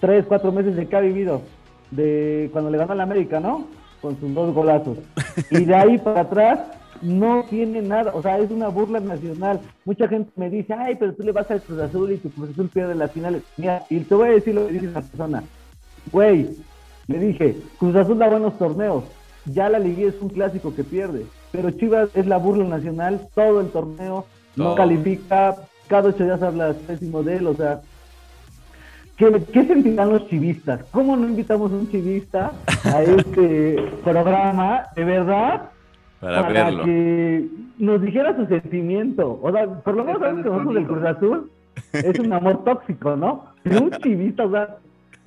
tres, 0.00 0.24
cuatro 0.26 0.52
meses 0.52 0.76
de 0.76 0.86
que 0.86 0.96
ha 0.96 1.00
vivido, 1.00 1.42
de 1.90 2.48
cuando 2.52 2.70
le 2.70 2.78
ganó 2.78 2.92
a 2.92 2.96
la 2.96 3.02
América, 3.02 3.40
¿no? 3.40 3.66
Con 4.00 4.18
sus 4.20 4.32
dos 4.34 4.54
golazos. 4.54 4.98
Y 5.50 5.64
de 5.64 5.74
ahí 5.74 5.98
para 5.98 6.22
atrás 6.22 6.60
no 7.02 7.44
tiene 7.48 7.80
nada, 7.82 8.12
o 8.14 8.22
sea, 8.22 8.38
es 8.38 8.50
una 8.50 8.68
burla 8.68 9.00
nacional. 9.00 9.60
Mucha 9.84 10.08
gente 10.08 10.30
me 10.36 10.50
dice, 10.50 10.74
ay, 10.74 10.96
pero 10.98 11.14
tú 11.14 11.22
le 11.22 11.32
vas 11.32 11.50
al 11.50 11.62
Cruz 11.62 11.78
Azul 11.78 12.12
y 12.12 12.16
tu 12.16 12.30
Cruz 12.30 12.50
Azul 12.50 12.68
pierde 12.68 12.94
las 12.94 13.12
finales. 13.12 13.42
Mira, 13.56 13.84
y 13.88 14.00
te 14.00 14.14
voy 14.14 14.28
a 14.28 14.32
decir 14.32 14.54
lo 14.54 14.66
que 14.66 14.72
dice 14.74 14.86
esa 14.86 15.02
persona. 15.02 15.44
Güey, 16.12 16.48
le 17.06 17.18
dije, 17.18 17.56
Cruz 17.78 17.94
Azul 17.96 18.18
da 18.18 18.28
buenos 18.28 18.58
torneos, 18.58 19.04
ya 19.46 19.68
la 19.68 19.78
liguilla 19.78 20.08
es 20.08 20.20
un 20.20 20.28
clásico 20.28 20.74
que 20.74 20.84
pierde, 20.84 21.24
pero 21.52 21.70
Chivas 21.70 22.10
es 22.14 22.26
la 22.26 22.36
burla 22.36 22.64
nacional, 22.64 23.28
todo 23.34 23.60
el 23.60 23.68
torneo, 23.68 24.26
no 24.56 24.74
califica, 24.74 25.56
cada 25.86 26.10
ocho 26.10 26.24
días 26.24 26.42
hablas 26.42 26.76
pésimo 26.76 27.22
de 27.22 27.36
él, 27.36 27.46
o 27.46 27.54
sea, 27.54 27.80
¿Qué, 29.18 29.42
¿Qué 29.52 29.66
sentirán 29.66 30.10
los 30.10 30.28
chivistas? 30.28 30.84
¿Cómo 30.92 31.16
no 31.16 31.26
invitamos 31.26 31.72
a 31.72 31.74
un 31.74 31.90
chivista 31.90 32.52
a 32.84 33.02
este 33.18 33.82
programa, 34.04 34.84
de 34.94 35.04
verdad? 35.04 35.70
Para, 36.20 36.48
verlo. 36.48 36.84
que 36.84 37.48
nos 37.78 38.00
dijera 38.00 38.36
su 38.36 38.46
sentimiento. 38.46 39.40
O 39.42 39.50
sea, 39.50 39.66
por 39.68 39.96
lo 39.96 40.04
menos 40.04 40.20
sabemos 40.20 40.44
que 40.44 40.50
nosotros 40.50 40.74
del 40.74 40.86
Cruz. 40.86 41.04
Azul 41.04 41.50
es 41.92 42.18
un 42.20 42.32
amor 42.32 42.62
tóxico, 42.64 43.16
¿no? 43.16 43.46
Pero 43.64 43.82
un 43.82 43.90
chivista, 43.90 44.44
o 44.44 44.50
sea, 44.52 44.76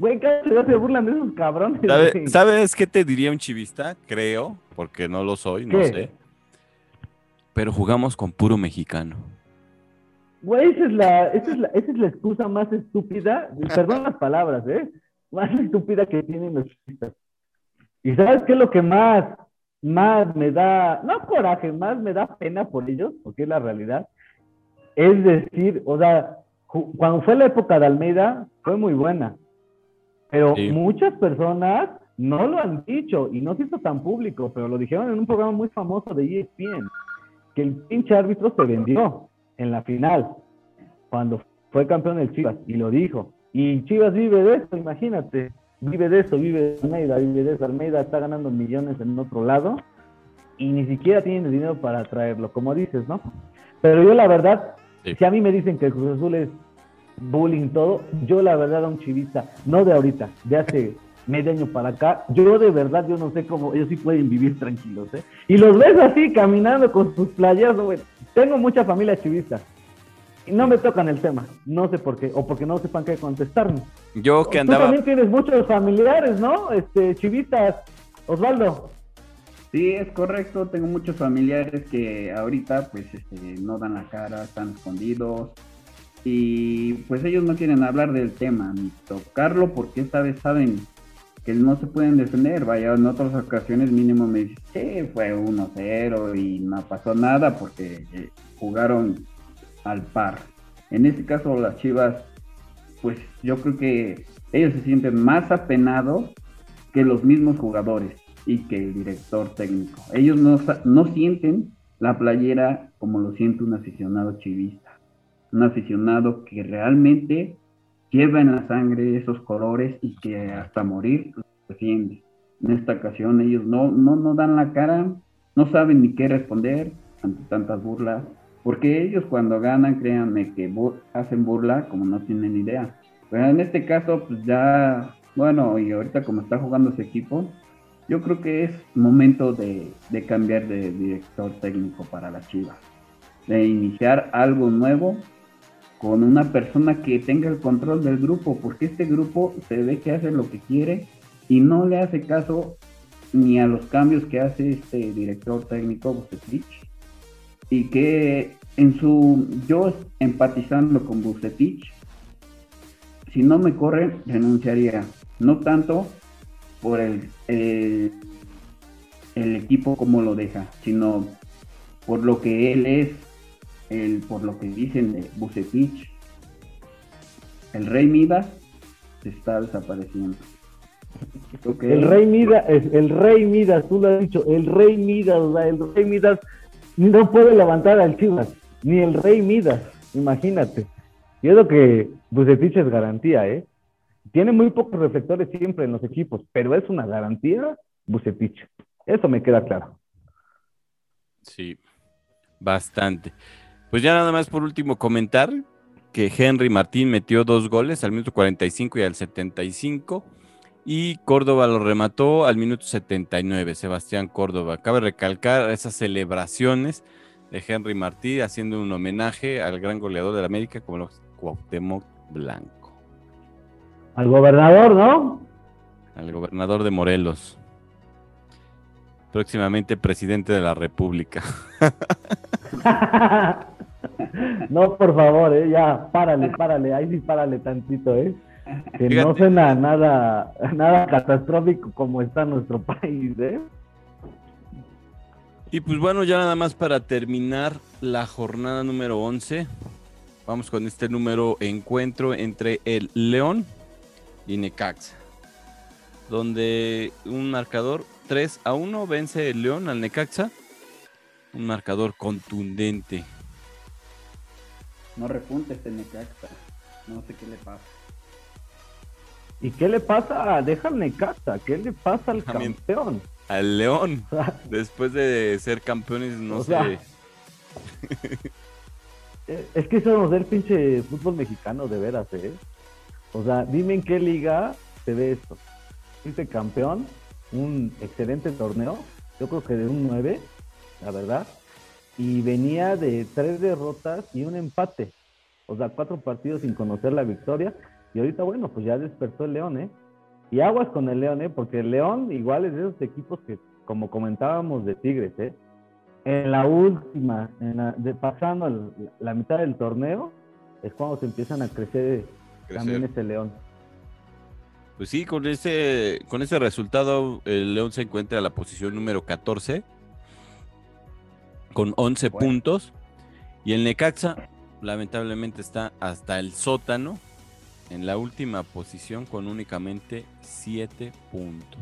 Güey, 0.01 0.19
cada 0.19 0.65
se 0.65 0.75
burlan 0.75 1.05
de 1.05 1.11
esos 1.11 1.31
cabrones. 1.33 1.79
¿Sabes 2.31 2.75
qué 2.75 2.87
te 2.87 3.05
diría 3.05 3.29
un 3.29 3.37
chivista? 3.37 3.95
Creo, 4.07 4.57
porque 4.75 5.07
no 5.07 5.23
lo 5.23 5.35
soy, 5.35 5.67
no 5.67 5.83
sé. 5.83 6.09
Pero 7.53 7.71
jugamos 7.71 8.17
con 8.17 8.31
puro 8.31 8.57
mexicano. 8.57 9.17
Güey, 10.41 10.71
esa 10.71 10.85
es 10.85 10.91
la, 10.91 11.27
esa 11.27 11.51
es 11.51 11.57
la, 11.59 11.67
esa 11.67 11.91
es 11.91 11.97
la 11.99 12.07
excusa 12.07 12.47
más 12.47 12.73
estúpida, 12.73 13.51
perdón 13.75 14.01
las 14.01 14.15
palabras, 14.15 14.67
¿eh? 14.67 14.89
Más 15.29 15.51
estúpida 15.51 16.07
que 16.07 16.23
tienen 16.23 16.55
los 16.55 16.65
chivistas. 16.65 17.13
¿Y 18.01 18.15
sabes 18.15 18.41
qué 18.47 18.53
es 18.53 18.57
lo 18.57 18.71
que 18.71 18.81
más, 18.81 19.37
más 19.83 20.35
me 20.35 20.49
da, 20.49 21.03
no 21.03 21.19
coraje, 21.27 21.71
más 21.71 21.99
me 21.99 22.13
da 22.13 22.25
pena 22.37 22.67
por 22.67 22.89
ellos, 22.89 23.13
porque 23.23 23.43
es 23.43 23.49
la 23.49 23.59
realidad? 23.59 24.07
Es 24.95 25.23
decir, 25.23 25.83
o 25.85 25.99
sea, 25.99 26.37
cuando 26.65 27.21
fue 27.21 27.35
la 27.35 27.45
época 27.45 27.79
de 27.79 27.85
Almeida, 27.85 28.47
fue 28.63 28.75
muy 28.77 28.93
buena. 28.93 29.35
Pero 30.31 30.55
muchas 30.71 31.13
personas 31.15 31.89
no 32.17 32.47
lo 32.47 32.59
han 32.59 32.83
dicho 32.85 33.29
y 33.31 33.41
no 33.41 33.55
se 33.55 33.63
hizo 33.63 33.79
tan 33.79 34.01
público, 34.01 34.51
pero 34.53 34.67
lo 34.67 34.77
dijeron 34.77 35.11
en 35.11 35.19
un 35.19 35.27
programa 35.27 35.51
muy 35.51 35.69
famoso 35.69 36.13
de 36.13 36.39
ESPN, 36.39 36.87
que 37.53 37.63
el 37.63 37.75
pinche 37.89 38.15
árbitro 38.15 38.53
se 38.55 38.63
vendió 38.63 39.27
en 39.57 39.71
la 39.71 39.83
final, 39.83 40.29
cuando 41.09 41.41
fue 41.71 41.85
campeón 41.85 42.17
del 42.17 42.31
Chivas, 42.33 42.55
y 42.65 42.73
lo 42.75 42.89
dijo. 42.89 43.33
Y 43.53 43.83
Chivas 43.85 44.13
vive 44.13 44.41
de 44.43 44.55
eso, 44.55 44.77
imagínate, 44.77 45.51
vive 45.81 46.09
de 46.09 46.19
eso, 46.21 46.37
vive 46.37 46.61
de 46.61 46.79
Almeida, 46.83 47.17
vive 47.17 47.43
de 47.43 47.53
eso. 47.53 47.65
Almeida 47.65 48.01
está 48.01 48.19
ganando 48.19 48.49
millones 48.49 48.99
en 49.01 49.19
otro 49.19 49.43
lado 49.43 49.75
y 50.57 50.71
ni 50.71 50.85
siquiera 50.85 51.21
tienen 51.21 51.51
dinero 51.51 51.75
para 51.75 52.03
traerlo, 52.03 52.51
como 52.53 52.73
dices, 52.73 53.07
¿no? 53.07 53.19
Pero 53.81 54.03
yo 54.03 54.13
la 54.13 54.27
verdad, 54.27 54.75
si 55.03 55.25
a 55.25 55.31
mí 55.31 55.41
me 55.41 55.51
dicen 55.51 55.77
que 55.77 55.87
el 55.87 55.93
Cruz 55.93 56.17
Azul 56.17 56.35
es 56.35 56.49
bullying, 57.21 57.69
todo, 57.69 58.01
yo 58.25 58.41
la 58.41 58.55
verdad 58.55 58.85
a 58.85 58.87
un 58.87 58.99
chivista, 58.99 59.45
no 59.65 59.85
de 59.85 59.93
ahorita, 59.93 60.29
de 60.43 60.57
hace 60.57 60.95
medio 61.27 61.51
año 61.51 61.67
para 61.67 61.89
acá, 61.89 62.25
yo 62.29 62.57
de 62.57 62.71
verdad, 62.71 63.07
yo 63.07 63.17
no 63.17 63.31
sé 63.31 63.45
cómo, 63.45 63.73
ellos 63.73 63.89
sí 63.89 63.95
pueden 63.95 64.29
vivir 64.29 64.57
tranquilos, 64.59 65.13
¿eh? 65.13 65.23
Y 65.47 65.57
los 65.57 65.77
ves 65.77 65.97
así 65.99 66.33
caminando 66.33 66.91
con 66.91 67.15
sus 67.15 67.29
playas, 67.29 67.75
güey. 67.77 67.99
Tengo 68.33 68.57
mucha 68.57 68.83
familia 68.83 69.15
chivista. 69.15 69.61
Y 70.47 70.51
no 70.53 70.67
me 70.67 70.79
tocan 70.79 71.07
el 71.07 71.19
tema, 71.19 71.45
no 71.65 71.87
sé 71.89 71.99
por 71.99 72.17
qué, 72.17 72.31
o 72.33 72.47
porque 72.47 72.65
no 72.65 72.77
sepan 72.79 73.05
qué 73.05 73.15
contestarme. 73.15 73.83
Yo 74.15 74.49
que 74.49 74.59
andaba. 74.59 74.79
Tú 74.79 74.83
también 74.85 75.05
tienes 75.05 75.29
muchos 75.29 75.67
familiares, 75.67 76.39
¿no? 76.39 76.71
Este, 76.71 77.15
chivistas. 77.15 77.75
Osvaldo. 78.25 78.89
Sí, 79.71 79.91
es 79.91 80.11
correcto. 80.11 80.67
Tengo 80.67 80.87
muchos 80.87 81.15
familiares 81.15 81.85
que 81.89 82.31
ahorita, 82.31 82.89
pues, 82.91 83.05
este, 83.13 83.55
no 83.61 83.77
dan 83.77 83.93
la 83.93 84.03
cara, 84.09 84.43
están 84.43 84.73
escondidos, 84.75 85.51
y 86.23 86.93
pues 87.07 87.23
ellos 87.23 87.43
no 87.43 87.55
quieren 87.55 87.83
hablar 87.83 88.13
del 88.13 88.31
tema 88.31 88.73
ni 88.75 88.91
tocarlo 89.07 89.73
porque 89.73 90.01
esta 90.01 90.21
vez 90.21 90.39
saben 90.39 90.77
que 91.43 91.53
no 91.53 91.75
se 91.77 91.87
pueden 91.87 92.17
defender. 92.17 92.65
Vaya, 92.65 92.93
en 92.93 93.05
otras 93.05 93.33
ocasiones 93.33 93.91
mínimo 93.91 94.27
me 94.27 94.45
dice, 94.45 94.61
sí, 94.73 95.09
fue 95.13 95.35
1-0 95.35 96.37
y 96.37 96.59
no 96.59 96.81
pasó 96.83 97.15
nada 97.15 97.57
porque 97.57 98.05
eh, 98.13 98.29
jugaron 98.57 99.25
al 99.83 100.03
par. 100.03 100.39
En 100.91 101.05
este 101.05 101.25
caso 101.25 101.59
las 101.59 101.77
Chivas, 101.77 102.23
pues 103.01 103.17
yo 103.41 103.57
creo 103.57 103.77
que 103.77 104.25
ellos 104.51 104.73
se 104.73 104.83
sienten 104.83 105.15
más 105.15 105.51
apenados 105.51 106.29
que 106.93 107.03
los 107.03 107.23
mismos 107.23 107.57
jugadores 107.57 108.13
y 108.45 108.59
que 108.67 108.77
el 108.77 108.93
director 108.93 109.55
técnico. 109.55 110.01
Ellos 110.13 110.39
no, 110.39 110.59
no 110.85 111.13
sienten 111.13 111.71
la 111.99 112.17
playera 112.19 112.91
como 112.99 113.19
lo 113.19 113.33
siente 113.33 113.63
un 113.63 113.73
aficionado 113.73 114.37
chivista 114.39 114.90
un 115.51 115.63
aficionado 115.63 116.45
que 116.45 116.63
realmente 116.63 117.55
lleva 118.11 118.41
en 118.41 118.55
la 118.55 118.67
sangre 118.67 119.17
esos 119.17 119.41
colores 119.41 119.97
y 120.01 120.15
que 120.17 120.51
hasta 120.51 120.83
morir 120.83 121.31
los 121.35 121.45
defiende. 121.67 122.21
En 122.61 122.71
esta 122.71 122.93
ocasión 122.93 123.41
ellos 123.41 123.65
no, 123.65 123.89
no, 123.89 124.15
no 124.15 124.35
dan 124.35 124.55
la 124.55 124.71
cara, 124.73 125.07
no 125.55 125.71
saben 125.71 126.01
ni 126.01 126.13
qué 126.13 126.27
responder 126.27 126.91
ante 127.23 127.43
tantas 127.49 127.81
burlas, 127.81 128.23
porque 128.63 129.03
ellos 129.03 129.25
cuando 129.29 129.59
ganan, 129.59 129.99
créanme 129.99 130.53
que 130.53 130.71
hacen 131.13 131.45
burla 131.45 131.87
como 131.89 132.05
no 132.05 132.19
tienen 132.21 132.57
idea. 132.57 132.95
Pero 133.29 133.45
en 133.45 133.59
este 133.59 133.85
caso, 133.85 134.25
pues 134.27 134.43
ya, 134.45 135.15
bueno, 135.35 135.79
y 135.79 135.91
ahorita 135.91 136.23
como 136.23 136.41
está 136.41 136.59
jugando 136.59 136.91
ese 136.91 137.03
equipo, 137.03 137.49
yo 138.07 138.21
creo 138.21 138.41
que 138.41 138.65
es 138.65 138.85
momento 138.93 139.53
de, 139.53 139.91
de 140.09 140.25
cambiar 140.25 140.67
de 140.67 140.91
director 140.91 141.51
técnico 141.61 142.05
para 142.11 142.29
la 142.29 142.41
Chivas, 142.41 142.77
de 143.47 143.65
iniciar 143.65 144.29
algo 144.33 144.69
nuevo 144.69 145.17
con 146.01 146.23
una 146.23 146.51
persona 146.51 147.03
que 147.03 147.19
tenga 147.19 147.47
el 147.47 147.59
control 147.59 148.03
del 148.03 148.17
grupo, 148.17 148.57
porque 148.57 148.85
este 148.85 149.05
grupo 149.05 149.53
se 149.69 149.77
ve 149.77 149.99
que 149.99 150.11
hace 150.11 150.31
lo 150.31 150.49
que 150.49 150.57
quiere 150.59 151.07
y 151.47 151.59
no 151.59 151.85
le 151.85 151.99
hace 151.99 152.21
caso 152.21 152.77
ni 153.33 153.59
a 153.59 153.67
los 153.67 153.85
cambios 153.85 154.25
que 154.25 154.39
hace 154.39 154.71
este 154.71 155.13
director 155.13 155.63
técnico 155.67 156.13
Bucetich 156.13 156.65
y 157.69 157.83
que 157.85 158.55
en 158.77 158.99
su 158.99 159.47
yo 159.67 159.93
empatizando 160.19 161.05
con 161.05 161.21
Bucetich 161.21 161.93
si 163.31 163.43
no 163.43 163.59
me 163.59 163.75
corre 163.75 164.17
renunciaría. 164.25 165.03
No 165.39 165.59
tanto 165.59 166.07
por 166.81 166.99
el, 166.99 167.29
el, 167.47 168.11
el 169.35 169.55
equipo 169.55 169.95
como 169.95 170.21
lo 170.21 170.33
deja 170.33 170.67
sino 170.83 171.27
por 172.05 172.23
lo 172.23 172.41
que 172.41 172.73
él 172.73 172.85
es 172.87 173.09
el, 173.91 174.21
por 174.21 174.41
lo 174.41 174.57
que 174.57 174.67
dicen 174.67 175.13
de 175.13 175.29
Bucetich, 175.35 176.09
el 177.73 177.85
rey 177.85 178.07
Midas 178.07 178.47
se 179.21 179.29
está 179.29 179.61
desapareciendo. 179.61 180.37
El 181.81 182.03
rey 182.03 182.25
Midas, 182.25 182.63
el 182.67 183.09
rey 183.09 183.45
Midas, 183.45 183.87
tú 183.87 183.99
lo 183.99 184.07
has 184.07 184.21
dicho, 184.21 184.45
el 184.47 184.65
rey 184.65 184.97
Midas, 184.97 185.37
el 185.65 185.93
rey 185.93 186.05
Midas 186.05 186.39
no 186.95 187.31
puede 187.31 187.55
levantar 187.55 187.99
al 187.99 188.17
Chivas, 188.17 188.53
ni 188.83 188.99
el 188.99 189.13
rey 189.13 189.41
Midas, 189.41 189.81
imagínate. 190.13 190.87
Y 191.41 191.49
es 191.49 191.55
lo 191.55 191.67
que 191.67 192.09
Bucetich 192.29 192.77
es 192.77 192.89
garantía, 192.89 193.47
¿eh? 193.47 193.65
Tiene 194.31 194.53
muy 194.53 194.69
pocos 194.69 194.99
reflectores 194.99 195.49
siempre 195.49 195.85
en 195.85 195.91
los 195.91 196.03
equipos, 196.03 196.41
pero 196.53 196.75
es 196.75 196.87
una 196.89 197.05
garantía 197.05 197.77
Bucetich. 198.05 198.65
Eso 199.05 199.27
me 199.27 199.43
queda 199.43 199.65
claro. 199.65 199.99
Sí, 201.41 201.77
bastante. 202.59 203.33
Pues 203.91 204.01
ya 204.03 204.13
nada 204.13 204.31
más 204.31 204.49
por 204.49 204.63
último 204.63 204.95
comentar 204.95 205.51
que 206.13 206.31
Henry 206.35 206.69
Martín 206.69 207.09
metió 207.09 207.43
dos 207.43 207.69
goles 207.69 208.05
al 208.05 208.11
minuto 208.11 208.31
45 208.31 208.99
y 208.99 209.03
al 209.03 209.15
75 209.15 210.23
y 210.85 211.17
Córdoba 211.25 211.67
lo 211.67 211.77
remató 211.77 212.45
al 212.45 212.55
minuto 212.55 212.85
79, 212.85 213.75
Sebastián 213.75 214.29
Córdoba. 214.29 214.77
Cabe 214.77 215.01
recalcar 215.01 215.69
esas 215.71 215.93
celebraciones 215.93 217.03
de 217.51 217.61
Henry 217.67 217.93
Martín 217.93 218.43
haciendo 218.43 218.81
un 218.81 218.93
homenaje 218.93 219.61
al 219.61 219.81
gran 219.81 219.99
goleador 219.99 220.35
de 220.35 220.39
la 220.39 220.47
América 220.47 220.79
como 220.79 220.99
los 220.99 221.21
Cuauhtémoc 221.35 222.05
Blanco. 222.29 222.97
Al 224.15 224.29
gobernador, 224.29 224.95
¿no? 224.95 225.41
Al 226.15 226.31
gobernador 226.31 226.83
de 226.83 226.91
Morelos. 226.91 227.60
Próximamente 229.31 229.97
presidente 229.97 230.53
de 230.53 230.61
la 230.61 230.73
República. 230.73 231.41
No, 234.69 234.95
por 234.95 235.15
favor, 235.15 235.53
¿eh? 235.53 235.69
ya, 235.69 236.09
párale, 236.11 236.49
párale, 236.49 236.93
ahí 236.93 237.07
sí 237.09 237.17
párale 237.17 237.59
tantito, 237.59 238.15
¿eh? 238.15 238.33
Que 238.97 239.09
no 239.09 239.35
suena 239.35 239.75
nada, 239.75 240.53
nada 240.73 241.05
catastrófico 241.07 241.91
como 241.91 242.21
está 242.21 242.45
nuestro 242.45 242.81
país, 242.81 243.37
¿eh? 243.39 243.59
Y 245.71 245.81
pues 245.81 245.99
bueno, 245.99 246.23
ya 246.23 246.37
nada 246.37 246.55
más 246.55 246.73
para 246.73 246.99
terminar 247.01 247.73
la 248.01 248.25
jornada 248.25 248.83
número 248.83 249.19
11, 249.19 249.67
vamos 250.45 250.69
con 250.69 250.85
este 250.85 251.09
número 251.09 251.57
encuentro 251.59 252.33
entre 252.33 252.81
el 252.85 253.09
León 253.13 253.65
y 254.47 254.57
Necaxa, 254.57 255.15
donde 256.29 257.11
un 257.25 257.51
marcador 257.51 258.03
3 258.31 258.61
a 258.63 258.73
1 258.73 259.07
vence 259.07 259.49
el 259.49 259.61
León 259.61 259.89
al 259.89 259.99
Necaxa, 259.99 260.51
un 261.53 261.65
marcador 261.65 262.15
contundente 262.15 263.25
no 265.17 265.27
repunte 265.27 265.73
este 265.73 265.91
Necaxa. 265.91 266.47
No 267.07 267.21
sé 267.27 267.33
qué 267.33 267.45
le 267.47 267.57
pasa. 267.57 267.83
¿Y 269.61 269.71
qué 269.71 269.89
le 269.89 269.99
pasa? 269.99 270.61
Deja 270.61 270.87
al 270.87 270.97
Necaxa. 270.97 271.59
¿Qué 271.59 271.77
le 271.77 271.91
pasa 271.91 272.31
al 272.31 272.43
campeón? 272.43 273.21
Al 273.47 273.77
León. 273.77 274.25
Después 274.69 275.13
de 275.13 275.59
ser 275.59 275.81
campeones, 275.81 276.37
no 276.37 276.63
sé. 276.63 276.99
es 279.75 279.87
que 279.87 279.97
eso 279.97 280.17
nos 280.17 280.31
da 280.31 280.37
el 280.37 280.45
pinche 280.45 281.03
fútbol 281.03 281.35
mexicano, 281.35 281.87
de 281.87 281.99
veras, 281.99 282.27
¿eh? 282.33 282.53
O 283.33 283.43
sea, 283.43 283.65
dime 283.65 283.95
en 283.95 284.01
qué 284.01 284.19
liga 284.19 284.73
se 285.05 285.13
ve 285.13 285.33
esto. 285.33 285.57
Este 286.25 286.47
campeón, 286.47 287.05
un 287.51 287.91
excelente 288.01 288.51
torneo, 288.51 288.97
yo 289.39 289.47
creo 289.47 289.63
que 289.63 289.75
de 289.75 289.87
un 289.87 290.07
9, 290.07 290.39
la 291.03 291.11
verdad 291.11 291.47
y 292.17 292.41
venía 292.41 292.95
de 292.95 293.25
tres 293.33 293.59
derrotas 293.61 294.29
y 294.35 294.43
un 294.43 294.55
empate. 294.55 295.11
O 295.65 295.75
sea, 295.75 295.89
cuatro 295.89 296.17
partidos 296.17 296.61
sin 296.61 296.73
conocer 296.73 297.13
la 297.13 297.23
victoria. 297.23 297.73
Y 298.13 298.19
ahorita, 298.19 298.43
bueno, 298.43 298.67
pues 298.67 298.85
ya 298.85 298.97
despertó 298.97 299.45
el 299.45 299.53
León, 299.53 299.79
¿eh? 299.79 299.89
Y 300.51 300.59
aguas 300.59 300.89
con 300.89 301.07
el 301.07 301.21
León, 301.21 301.41
¿eh? 301.41 301.49
Porque 301.49 301.79
el 301.79 301.91
León 301.91 302.31
igual 302.31 302.65
es 302.65 302.73
de 302.73 302.81
esos 302.81 303.01
equipos 303.01 303.39
que, 303.41 303.57
como 303.85 304.09
comentábamos 304.09 304.85
de 304.85 304.95
Tigres, 304.95 305.31
¿eh? 305.39 305.53
En 306.25 306.51
la 306.51 306.67
última, 306.67 307.49
en 307.59 307.77
la, 307.77 307.93
de, 307.93 308.13
pasando 308.13 308.93
la 309.19 309.33
mitad 309.33 309.57
del 309.57 309.75
torneo, 309.75 310.31
es 310.83 310.93
cuando 310.93 311.17
se 311.17 311.25
empiezan 311.25 311.61
a 311.61 311.69
crecer, 311.69 312.25
también 312.67 313.03
ese 313.05 313.23
León. 313.23 313.51
Pues 315.01 315.09
sí, 315.09 315.25
con 315.25 315.47
ese, 315.47 316.21
con 316.27 316.43
ese 316.43 316.59
resultado, 316.59 317.41
el 317.45 317.73
León 317.73 317.91
se 317.91 318.03
encuentra 318.03 318.37
en 318.37 318.43
la 318.43 318.51
posición 318.51 318.93
número 318.93 319.25
14 319.25 319.81
con 321.73 321.95
11 321.97 322.29
puntos. 322.29 322.93
Y 323.65 323.73
el 323.73 323.83
Necaxa, 323.83 324.47
lamentablemente, 324.79 325.59
está 325.59 325.91
hasta 325.99 326.37
el 326.37 326.53
sótano 326.53 327.17
en 327.89 328.05
la 328.05 328.15
última 328.15 328.61
posición 328.61 329.25
con 329.25 329.47
únicamente 329.47 330.23
7 330.41 331.11
puntos. 331.31 331.81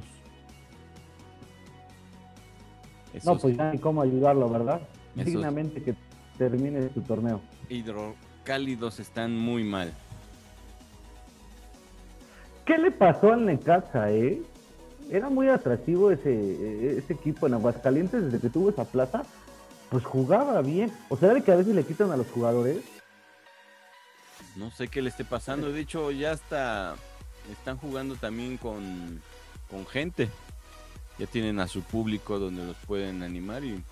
no, 3.26 3.38
pues 3.38 3.58
ya 3.58 3.74
ni 3.74 3.80
cómo 3.80 4.02
ayudarlo, 4.02 4.48
¿verdad? 4.48 4.80
Dignamente 5.16 5.84
que 5.84 5.94
termine 6.38 6.90
su 6.94 7.02
torneo. 7.02 7.42
Hidrocálidos 7.68 9.02
están 9.02 9.38
muy 9.38 9.66
mal. 9.66 9.94
¿Qué 12.70 12.78
le 12.78 12.92
pasó 12.92 13.34
al 13.34 13.48
Necaxa, 13.48 14.12
eh? 14.12 14.44
Era 15.10 15.28
muy 15.28 15.50
atractivo 15.50 16.12
ese, 16.12 17.00
ese 17.00 17.14
equipo 17.14 17.48
en 17.48 17.56
Aguascalientes 17.56 18.26
desde 18.26 18.40
que 18.40 18.50
tuvo 18.52 18.70
esa 18.70 18.86
plaza 18.86 19.24
pues 19.90 20.06
jugaba 20.06 20.62
bien. 20.62 20.96
O 21.10 21.18
sea, 21.18 21.30
de 21.30 21.42
que 21.42 21.52
a 21.52 21.56
veces 21.56 21.74
le 21.74 21.84
quitan 21.84 22.12
a 22.12 22.18
los 22.18 22.30
jugadores. 22.30 22.84
No 24.56 24.70
sé 24.70 24.88
qué 24.88 25.02
le 25.02 25.10
esté 25.10 25.26
pasando. 25.26 25.72
De 25.72 25.80
hecho, 25.80 26.12
ya 26.12 26.34
está. 26.34 26.94
Están 27.52 27.78
jugando 27.78 28.16
también 28.18 28.58
con, 28.58 29.20
con 29.72 29.88
gente. 29.88 30.30
Ya 31.18 31.26
tienen 31.26 31.60
a 31.60 31.68
su 31.68 31.82
público 31.82 32.38
donde 32.38 32.68
los 32.68 32.78
pueden 32.86 33.24
animar 33.24 33.64
y. 33.64 33.84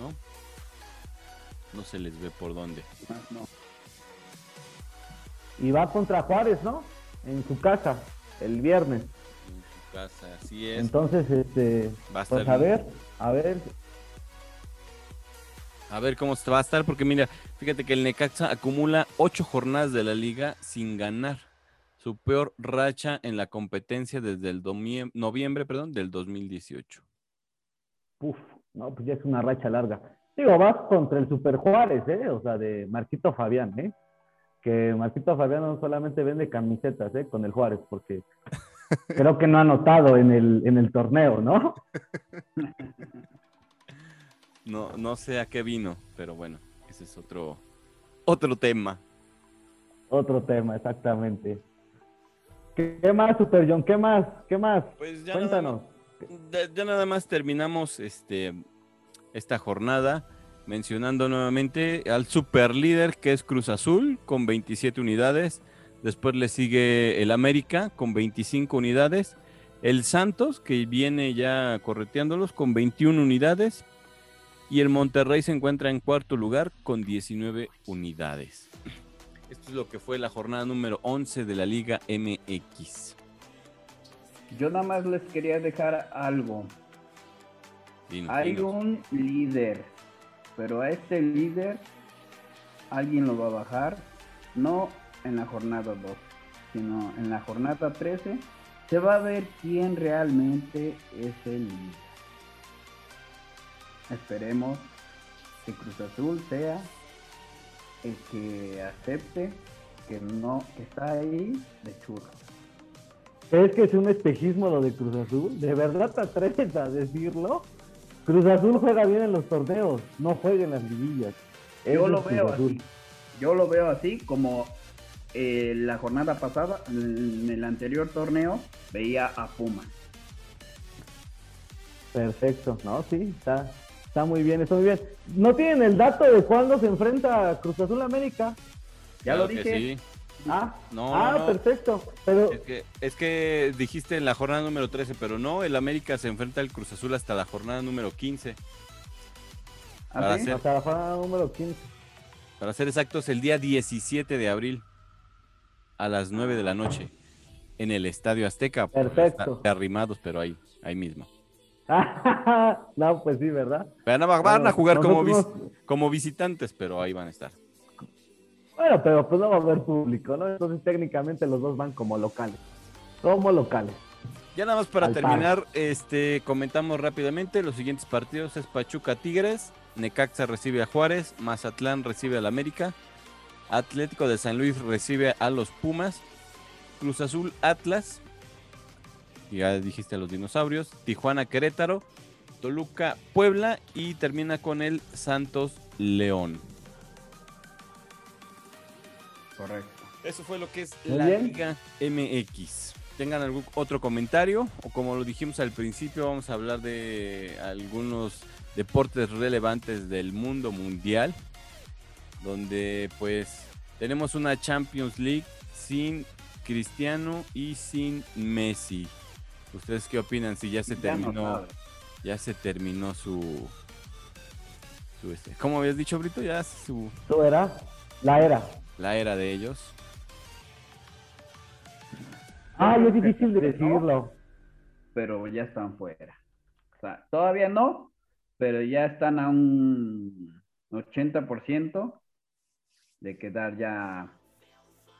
¿No? 0.00 0.12
No 1.74 1.84
se 1.84 2.00
les 2.00 2.20
ve 2.20 2.30
por 2.30 2.54
dónde. 2.56 2.82
Y 5.60 5.70
va 5.70 5.88
contra 5.88 6.22
Juárez, 6.22 6.60
¿no? 6.64 6.82
En 7.24 7.44
su 7.44 7.60
casa, 7.60 8.02
el 8.40 8.60
viernes. 8.60 9.02
En 9.02 9.62
su 9.62 9.92
casa, 9.92 10.26
así 10.40 10.68
es. 10.68 10.80
Entonces, 10.80 11.30
este. 11.30 11.90
A 12.14 12.24
pues 12.24 12.48
a 12.48 12.56
ver, 12.56 12.84
a 13.18 13.32
ver 13.32 13.56
a 15.92 16.00
ver 16.00 16.16
cómo 16.16 16.34
se 16.36 16.50
va 16.50 16.56
a 16.56 16.62
estar, 16.62 16.84
porque 16.84 17.04
mira, 17.04 17.26
fíjate 17.58 17.84
que 17.84 17.92
el 17.92 18.02
Necaxa 18.02 18.50
acumula 18.50 19.06
ocho 19.18 19.44
jornadas 19.44 19.92
de 19.92 20.02
la 20.02 20.14
liga 20.14 20.54
sin 20.60 20.96
ganar. 20.96 21.36
Su 21.96 22.16
peor 22.16 22.54
racha 22.56 23.20
en 23.22 23.36
la 23.36 23.46
competencia 23.46 24.22
desde 24.22 24.48
el 24.48 24.62
noviembre 25.12 25.66
perdón, 25.66 25.92
del 25.92 26.10
2018. 26.10 27.02
Uf, 28.20 28.38
no, 28.72 28.94
pues 28.94 29.06
ya 29.06 29.12
es 29.12 29.24
una 29.24 29.42
racha 29.42 29.68
larga. 29.68 30.00
Digo, 30.34 30.56
vas 30.56 30.76
contra 30.88 31.18
el 31.18 31.28
Super 31.28 31.56
Juárez, 31.56 32.02
¿eh? 32.08 32.30
O 32.30 32.40
sea, 32.40 32.56
de 32.56 32.86
Marquito 32.86 33.34
Fabián, 33.34 33.78
¿eh? 33.78 33.92
Que 34.62 34.94
Marquito 34.94 35.36
Fabián 35.36 35.62
no 35.62 35.80
solamente 35.80 36.22
vende 36.22 36.48
camisetas, 36.48 37.14
¿eh? 37.14 37.26
Con 37.28 37.44
el 37.44 37.50
Juárez, 37.50 37.80
porque 37.90 38.22
creo 39.08 39.38
que 39.38 39.46
no 39.46 39.58
ha 39.58 39.64
notado 39.64 40.16
en 40.16 40.30
el, 40.30 40.62
en 40.64 40.78
el 40.78 40.92
torneo, 40.92 41.40
¿no? 41.40 41.74
No, 44.64 44.96
no 44.96 45.16
sé 45.16 45.40
a 45.40 45.46
qué 45.46 45.62
vino, 45.62 45.96
pero 46.16 46.36
bueno, 46.36 46.60
ese 46.88 47.02
es 47.04 47.18
otro, 47.18 47.58
otro 48.24 48.54
tema. 48.54 49.00
Otro 50.08 50.42
tema, 50.42 50.76
exactamente. 50.76 51.58
¿Qué, 52.76 53.12
más, 53.12 53.36
Super 53.36 53.68
John? 53.68 53.82
¿Qué 53.82 53.96
más? 53.96 54.26
¿Qué 54.48 54.56
más? 54.56 54.84
Pues 54.96 55.24
ya 55.24 55.32
Cuéntanos. 55.32 55.82
Nada, 56.52 56.66
ya 56.72 56.84
nada 56.84 57.06
más 57.06 57.26
terminamos 57.26 57.98
este, 57.98 58.54
esta 59.34 59.58
jornada 59.58 60.28
mencionando 60.66 61.28
nuevamente 61.28 62.04
al 62.10 62.26
super 62.26 62.74
líder 62.74 63.16
que 63.16 63.32
es 63.32 63.42
Cruz 63.42 63.68
Azul 63.68 64.18
con 64.24 64.46
27 64.46 65.00
unidades. 65.00 65.62
Después 66.02 66.34
le 66.34 66.48
sigue 66.48 67.22
el 67.22 67.30
América 67.30 67.90
con 67.90 68.14
25 68.14 68.76
unidades. 68.76 69.36
El 69.82 70.04
Santos, 70.04 70.60
que 70.60 70.86
viene 70.86 71.34
ya 71.34 71.80
correteándolos 71.82 72.52
con 72.52 72.74
21 72.74 73.20
unidades. 73.20 73.84
Y 74.70 74.80
el 74.80 74.88
Monterrey 74.88 75.42
se 75.42 75.52
encuentra 75.52 75.90
en 75.90 76.00
cuarto 76.00 76.36
lugar 76.36 76.72
con 76.82 77.02
19 77.02 77.68
unidades. 77.86 78.70
Esto 79.50 79.68
es 79.68 79.74
lo 79.74 79.88
que 79.88 79.98
fue 79.98 80.18
la 80.18 80.30
jornada 80.30 80.64
número 80.64 80.98
11 81.02 81.44
de 81.44 81.54
la 81.54 81.66
Liga 81.66 82.00
MX. 82.08 83.16
Yo 84.58 84.70
nada 84.70 84.82
más 84.82 85.04
les 85.04 85.22
quería 85.22 85.60
dejar 85.60 86.08
algo. 86.12 86.64
Hay 88.28 88.58
un 88.58 89.02
líder, 89.10 89.84
pero 90.56 90.80
a 90.80 90.90
este 90.90 91.20
líder 91.20 91.78
alguien 92.90 93.26
lo 93.26 93.38
va 93.38 93.46
a 93.46 93.64
bajar, 93.64 93.96
no 94.54 94.88
en 95.24 95.36
la 95.36 95.46
jornada 95.46 95.94
2, 95.94 96.12
sino 96.72 97.12
en 97.18 97.30
la 97.30 97.40
jornada 97.40 97.92
13. 97.92 98.38
Se 98.88 98.98
va 98.98 99.14
a 99.14 99.18
ver 99.18 99.44
quién 99.62 99.96
realmente 99.96 100.96
es 101.18 101.34
el 101.46 101.68
líder. 101.68 102.02
Esperemos 104.10 104.78
que 105.64 105.72
Cruz 105.72 106.00
Azul 106.00 106.42
sea 106.48 106.78
el 108.04 108.16
que 108.30 108.82
acepte 108.82 109.52
que 110.08 110.20
no 110.20 110.62
está 110.78 111.12
ahí 111.12 111.62
de 111.84 111.98
churro. 112.04 112.30
¿Es 113.50 113.72
que 113.74 113.84
es 113.84 113.94
un 113.94 114.08
espejismo 114.08 114.68
lo 114.68 114.80
de 114.80 114.92
Cruz 114.92 115.14
Azul? 115.14 115.60
¿De 115.60 115.74
verdad 115.74 116.10
te 116.10 116.22
atreves 116.22 116.74
a 116.74 116.88
decirlo? 116.88 117.62
Cruz 118.24 118.46
Azul 118.46 118.78
juega 118.78 119.04
bien 119.04 119.22
en 119.22 119.32
los 119.32 119.48
torneos, 119.48 120.00
no 120.18 120.34
juega 120.34 120.64
en 120.64 120.70
las 120.70 120.82
liguillas. 120.82 121.34
Yo 121.84 122.08
lo 122.08 122.22
veo 122.22 122.48
así. 122.48 122.80
Yo 123.40 123.54
lo 123.54 123.66
veo 123.66 123.90
así 123.90 124.18
como 124.18 124.66
eh, 125.34 125.72
la 125.76 125.98
jornada 125.98 126.38
pasada, 126.38 126.80
en 126.88 127.48
el 127.50 127.64
anterior 127.64 128.08
torneo, 128.08 128.60
veía 128.92 129.26
a 129.34 129.48
Puma. 129.48 129.82
Perfecto, 132.12 132.78
no, 132.84 133.04
sí, 133.08 133.34
está, 133.38 133.70
Está 134.12 134.26
muy 134.26 134.42
bien, 134.42 134.60
está 134.60 134.74
muy 134.74 134.84
bien. 134.84 135.00
¿No 135.34 135.54
tienen 135.54 135.82
el 135.82 135.96
dato 135.96 136.24
de 136.24 136.44
cuándo 136.44 136.78
se 136.78 136.84
enfrenta 136.84 137.58
Cruz 137.62 137.80
Azul 137.80 138.02
América? 138.02 138.54
Ya 139.24 139.36
lo 139.36 139.48
dije. 139.48 139.96
Sí. 139.96 139.98
Ah, 140.48 140.74
no, 140.90 141.14
ah 141.14 141.46
perfecto. 141.46 142.02
Pero... 142.24 142.50
Es 143.00 143.14
que, 143.14 143.72
dijiste 143.76 144.16
en 144.16 144.24
la 144.24 144.34
jornada 144.34 144.62
número 144.62 144.90
13, 144.90 145.14
pero 145.18 145.38
no, 145.38 145.62
el 145.62 145.76
América 145.76 146.18
se 146.18 146.28
enfrenta 146.28 146.60
al 146.60 146.72
Cruz 146.72 146.92
Azul 146.92 147.14
hasta 147.14 147.34
la 147.34 147.44
jornada 147.44 147.82
número 147.82 148.10
15. 148.10 148.54
¿Ah, 150.10 150.34
Hasta 150.34 150.74
la 150.74 150.80
jornada 150.80 151.16
número 151.16 151.52
15. 151.52 151.74
Para 152.58 152.72
ser 152.72 152.88
exactos, 152.88 153.28
el 153.28 153.40
día 153.40 153.58
17 153.58 154.36
de 154.38 154.48
abril 154.48 154.82
a 155.98 156.08
las 156.08 156.30
9 156.30 156.54
de 156.54 156.62
la 156.62 156.74
noche 156.74 157.10
en 157.78 157.90
el 157.90 158.06
Estadio 158.06 158.46
Azteca. 158.46 158.88
Perfecto. 158.88 159.60
Arrimados, 159.64 160.18
pero 160.22 160.40
ahí, 160.40 160.56
ahí 160.82 160.94
mismo. 160.94 161.26
no, 162.96 163.22
pues 163.22 163.38
sí, 163.38 163.50
¿verdad? 163.50 163.86
Van 164.06 164.22
a, 164.22 164.26
van 164.26 164.66
a 164.66 164.72
jugar 164.72 165.00
como, 165.00 165.24
como 165.84 166.10
visitantes, 166.10 166.72
pero 166.72 167.00
ahí 167.00 167.12
van 167.12 167.26
a 167.26 167.30
estar. 167.30 167.50
Bueno, 168.82 169.00
pero 169.00 169.28
pues 169.28 169.40
no 169.40 169.48
va 169.48 169.58
a 169.58 169.60
haber 169.60 169.82
público, 169.82 170.36
¿no? 170.36 170.48
Entonces 170.48 170.82
técnicamente 170.82 171.46
los 171.46 171.62
dos 171.62 171.76
van 171.76 171.92
como 171.92 172.18
locales. 172.18 172.56
Como 173.22 173.52
locales. 173.52 173.94
Ya 174.56 174.66
nada 174.66 174.78
más 174.78 174.88
para 174.88 175.12
terminar, 175.12 175.68
este 175.72 176.42
comentamos 176.44 176.98
rápidamente 176.98 177.62
los 177.62 177.76
siguientes 177.76 178.04
partidos 178.06 178.56
es 178.56 178.66
Pachuca 178.66 179.14
Tigres, 179.14 179.72
Necaxa 179.94 180.46
recibe 180.46 180.82
a 180.82 180.86
Juárez, 180.86 181.32
Mazatlán 181.38 182.02
recibe 182.02 182.38
al 182.38 182.46
América, 182.46 182.92
Atlético 183.70 184.26
de 184.26 184.36
San 184.36 184.58
Luis 184.58 184.76
recibe 184.80 185.36
a 185.38 185.48
los 185.50 185.70
Pumas, 185.70 186.20
Cruz 186.98 187.20
Azul 187.20 187.52
Atlas, 187.62 188.20
ya 189.52 189.78
dijiste 189.78 190.16
a 190.16 190.18
los 190.18 190.28
dinosaurios, 190.28 190.90
Tijuana 191.04 191.44
Querétaro, 191.44 192.02
Toluca 192.60 193.16
Puebla 193.32 193.78
y 193.94 194.14
termina 194.14 194.58
con 194.58 194.82
el 194.82 195.00
Santos 195.12 195.76
León. 195.98 196.71
Correcto. 199.56 200.02
Eso 200.24 200.44
fue 200.44 200.58
lo 200.58 200.70
que 200.70 200.82
es 200.82 200.92
la 201.04 201.26
Liga 201.26 201.76
MX. 202.00 202.94
¿Tengan 203.16 203.42
algún 203.42 203.64
otro 203.74 204.00
comentario? 204.00 204.68
O 204.82 204.90
como 204.90 205.16
lo 205.16 205.24
dijimos 205.24 205.60
al 205.60 205.72
principio, 205.72 206.26
vamos 206.26 206.48
a 206.48 206.54
hablar 206.54 206.80
de 206.80 207.58
algunos 207.62 208.40
deportes 208.76 209.30
relevantes 209.30 210.08
del 210.08 210.32
mundo 210.32 210.72
mundial. 210.72 211.34
Donde 212.42 213.10
pues 213.18 213.48
tenemos 213.98 214.34
una 214.34 214.60
Champions 214.60 215.18
League 215.18 215.44
sin 215.74 216.24
Cristiano 216.64 217.44
y 217.54 217.74
sin 217.74 218.24
Messi. 218.34 219.06
¿Ustedes 219.74 220.06
qué 220.08 220.18
opinan 220.18 220.56
si 220.56 220.70
ya 220.70 220.82
se 220.82 220.96
terminó? 220.96 221.66
Ya 222.22 222.38
se 222.38 222.54
terminó 222.54 223.14
su, 223.14 223.68
su 225.20 225.32
este, 225.32 225.52
¿Cómo 225.52 225.78
habías 225.78 225.96
dicho, 225.96 226.18
Brito? 226.18 226.40
Ya 226.40 226.62
su. 226.62 227.10
Su 227.26 227.42
era. 227.42 227.76
La 228.22 228.40
era. 228.40 228.62
La 229.02 229.16
era 229.16 229.34
de 229.34 229.50
ellos. 229.50 229.92
Ah, 232.78 232.96
es 232.96 233.12
difícil 233.12 233.52
de 233.52 233.60
decirlo. 233.60 234.32
pero 235.12 235.48
ya 235.48 235.64
están 235.64 235.98
fuera. 235.98 236.32
O 236.96 237.00
sea, 237.00 237.26
todavía 237.28 237.68
no, 237.68 238.12
pero 238.58 238.80
ya 238.80 239.06
están 239.06 239.40
a 239.40 239.48
un 239.48 240.54
80% 240.92 242.14
de 243.18 243.38
quedar 243.38 243.76
ya 243.76 244.32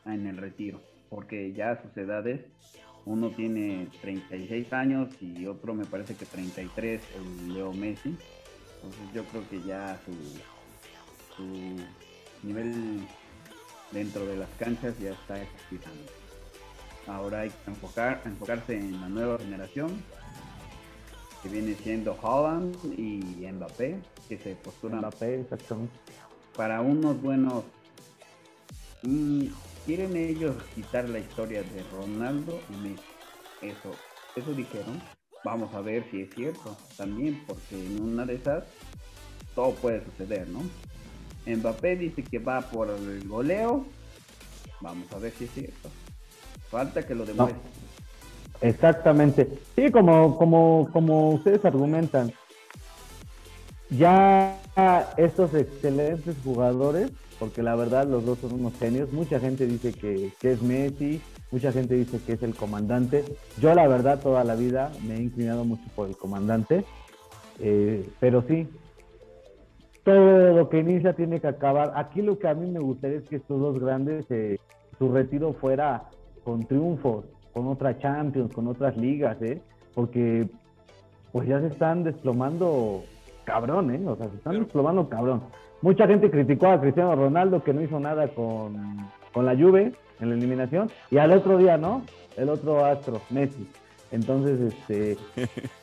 en 0.05 0.29
el 0.29 0.37
retiro, 0.37 0.81
porque 1.11 1.53
ya 1.53 1.83
sus 1.83 1.97
edades, 1.97 2.41
uno 3.05 3.31
tiene 3.31 3.89
36 4.01 4.73
años 4.73 5.21
y 5.21 5.45
otro 5.47 5.75
me 5.75 5.87
parece 5.87 6.15
que 6.15 6.25
33, 6.25 7.03
el 7.17 7.55
Leo 7.55 7.73
Messi. 7.73 8.17
Entonces 8.77 9.13
yo 9.13 9.25
creo 9.25 9.49
que 9.51 9.61
ya 9.63 9.99
su, 10.05 10.13
su 11.37 12.47
nivel 12.47 13.09
dentro 13.93 14.27
de 14.27 14.37
las 14.37 14.49
canchas 14.59 14.99
ya 14.99 15.11
está 15.11 15.41
expirando. 15.41 16.03
Ahora 17.07 17.41
hay 17.41 17.51
que 17.51 17.71
enfocar, 17.71 18.23
enfocarse 18.25 18.79
en 18.79 19.01
la 19.01 19.09
nueva 19.09 19.39
generación, 19.39 20.03
que 21.43 21.49
viene 21.49 21.75
siendo 21.75 22.17
Holland 22.23 22.77
y 22.97 23.47
Mbappé, 23.51 24.01
que 24.29 24.39
se 24.39 24.55
postulan 24.57 25.01
Mbappé, 25.01 25.45
para 26.57 26.81
unos 26.81 27.21
buenos... 27.21 27.65
quieren 29.85 30.17
ellos 30.17 30.55
quitar 30.75 31.09
la 31.09 31.19
historia 31.19 31.63
de 31.63 31.83
Ronaldo 31.91 32.61
y 32.71 32.77
Messi. 32.77 33.03
Eso, 33.63 33.93
eso 34.37 34.53
dijeron. 34.53 35.01
Vamos 35.45 35.75
a 35.75 35.81
ver 35.81 36.09
si 36.11 36.23
es 36.23 36.35
cierto 36.35 36.77
también, 36.97 37.43
porque 37.49 37.85
en 37.85 38.01
una 38.01 38.25
de 38.25 38.37
esas 38.37 38.63
todo 39.57 39.75
puede 39.75 40.05
suceder, 40.05 40.49
¿no? 40.49 40.61
Mbappé 41.47 41.97
dice 41.97 42.23
que 42.23 42.39
va 42.39 42.61
por 42.61 42.89
el 42.91 43.27
goleo. 43.29 43.85
Vamos 44.81 45.11
a 45.13 45.19
ver 45.19 45.33
si 45.33 45.45
es 45.45 45.51
cierto. 45.53 45.91
Falta 46.71 47.07
que 47.07 47.15
lo 47.15 47.25
demuestre. 47.25 47.61
Exactamente. 48.61 49.49
Sí, 49.75 49.91
como, 49.91 50.39
como, 50.39 50.89
como 50.93 51.31
ustedes 51.31 51.65
argumentan, 51.65 52.33
ya 53.91 54.59
estos 55.17 55.53
excelentes 55.55 56.37
jugadores, 56.45 57.11
porque 57.39 57.63
la 57.63 57.75
verdad 57.75 58.07
los 58.07 58.25
dos 58.25 58.39
son 58.39 58.55
unos 58.55 58.75
genios, 58.79 59.13
mucha 59.13 59.41
gente 59.41 59.67
dice 59.67 59.93
que, 59.93 60.31
que 60.41 60.53
es 60.53 60.63
Messi, 60.63 61.21
mucha 61.51 61.73
gente 61.73 61.95
dice 61.95 62.19
que 62.25 62.35
es 62.35 62.43
el 62.43 62.55
comandante. 62.55 63.25
Yo 63.61 63.75
la 63.75 63.87
verdad 63.89 64.21
toda 64.21 64.45
la 64.45 64.55
vida 64.55 64.93
me 65.07 65.17
he 65.17 65.23
inclinado 65.23 65.65
mucho 65.65 65.85
por 65.95 66.09
el 66.09 66.17
comandante, 66.17 66.85
eh, 67.59 68.09
pero 68.21 68.43
sí, 68.49 68.67
todo 70.05 70.53
lo 70.55 70.69
que 70.69 70.81
inicia 70.81 71.13
tiene 71.15 71.41
que 71.41 71.49
acabar. 71.49 71.93
Aquí 71.97 72.23
lo 72.23 72.39
que 72.39 72.49
a 72.49 72.55
mí 72.55 72.71
me 72.71 72.81
gustaría 72.81 73.19
es 73.19 73.29
que 73.29 73.37
estos 73.37 73.61
dos 73.61 73.79
grandes, 73.79 74.27
eh, 74.31 74.59
su 74.99 75.13
retiro 75.13 75.53
fuera 75.53 76.05
con 76.45 76.65
triunfos, 76.67 77.25
con 77.53 77.69
otras 77.69 77.99
Champions, 77.99 78.53
con 78.53 78.67
otras 78.69 78.97
ligas, 78.97 79.41
¿eh? 79.43 79.61
Porque 79.95 80.49
pues 81.33 81.49
ya 81.49 81.61
se 81.61 81.69
están 81.69 82.05
desplomando 82.05 83.03
cabrón, 83.45 83.95
¿eh? 83.95 84.03
O 84.07 84.17
sea, 84.17 84.29
se 84.29 84.37
están 84.37 84.59
desplomando 84.59 85.09
cabrón. 85.09 85.43
Mucha 85.81 86.07
gente 86.07 86.31
criticó 86.31 86.69
a 86.69 86.81
Cristiano 86.81 87.15
Ronaldo 87.17 87.63
que 87.63 87.73
no 87.73 87.83
hizo 87.83 87.99
nada 87.99 88.29
con, 88.29 88.99
con 89.33 89.47
la 89.47 89.57
Juve 89.57 89.93
en 90.21 90.29
la 90.29 90.35
eliminación 90.35 90.91
y 91.11 91.19
al 91.19 91.33
otro 91.33 91.59
día, 91.59 91.77
¿no? 91.77 92.03
El 92.37 92.49
otro 92.49 92.85
astro, 92.85 93.21
Messi. 93.31 93.69
Entonces, 94.11 94.61
este, 94.61 95.17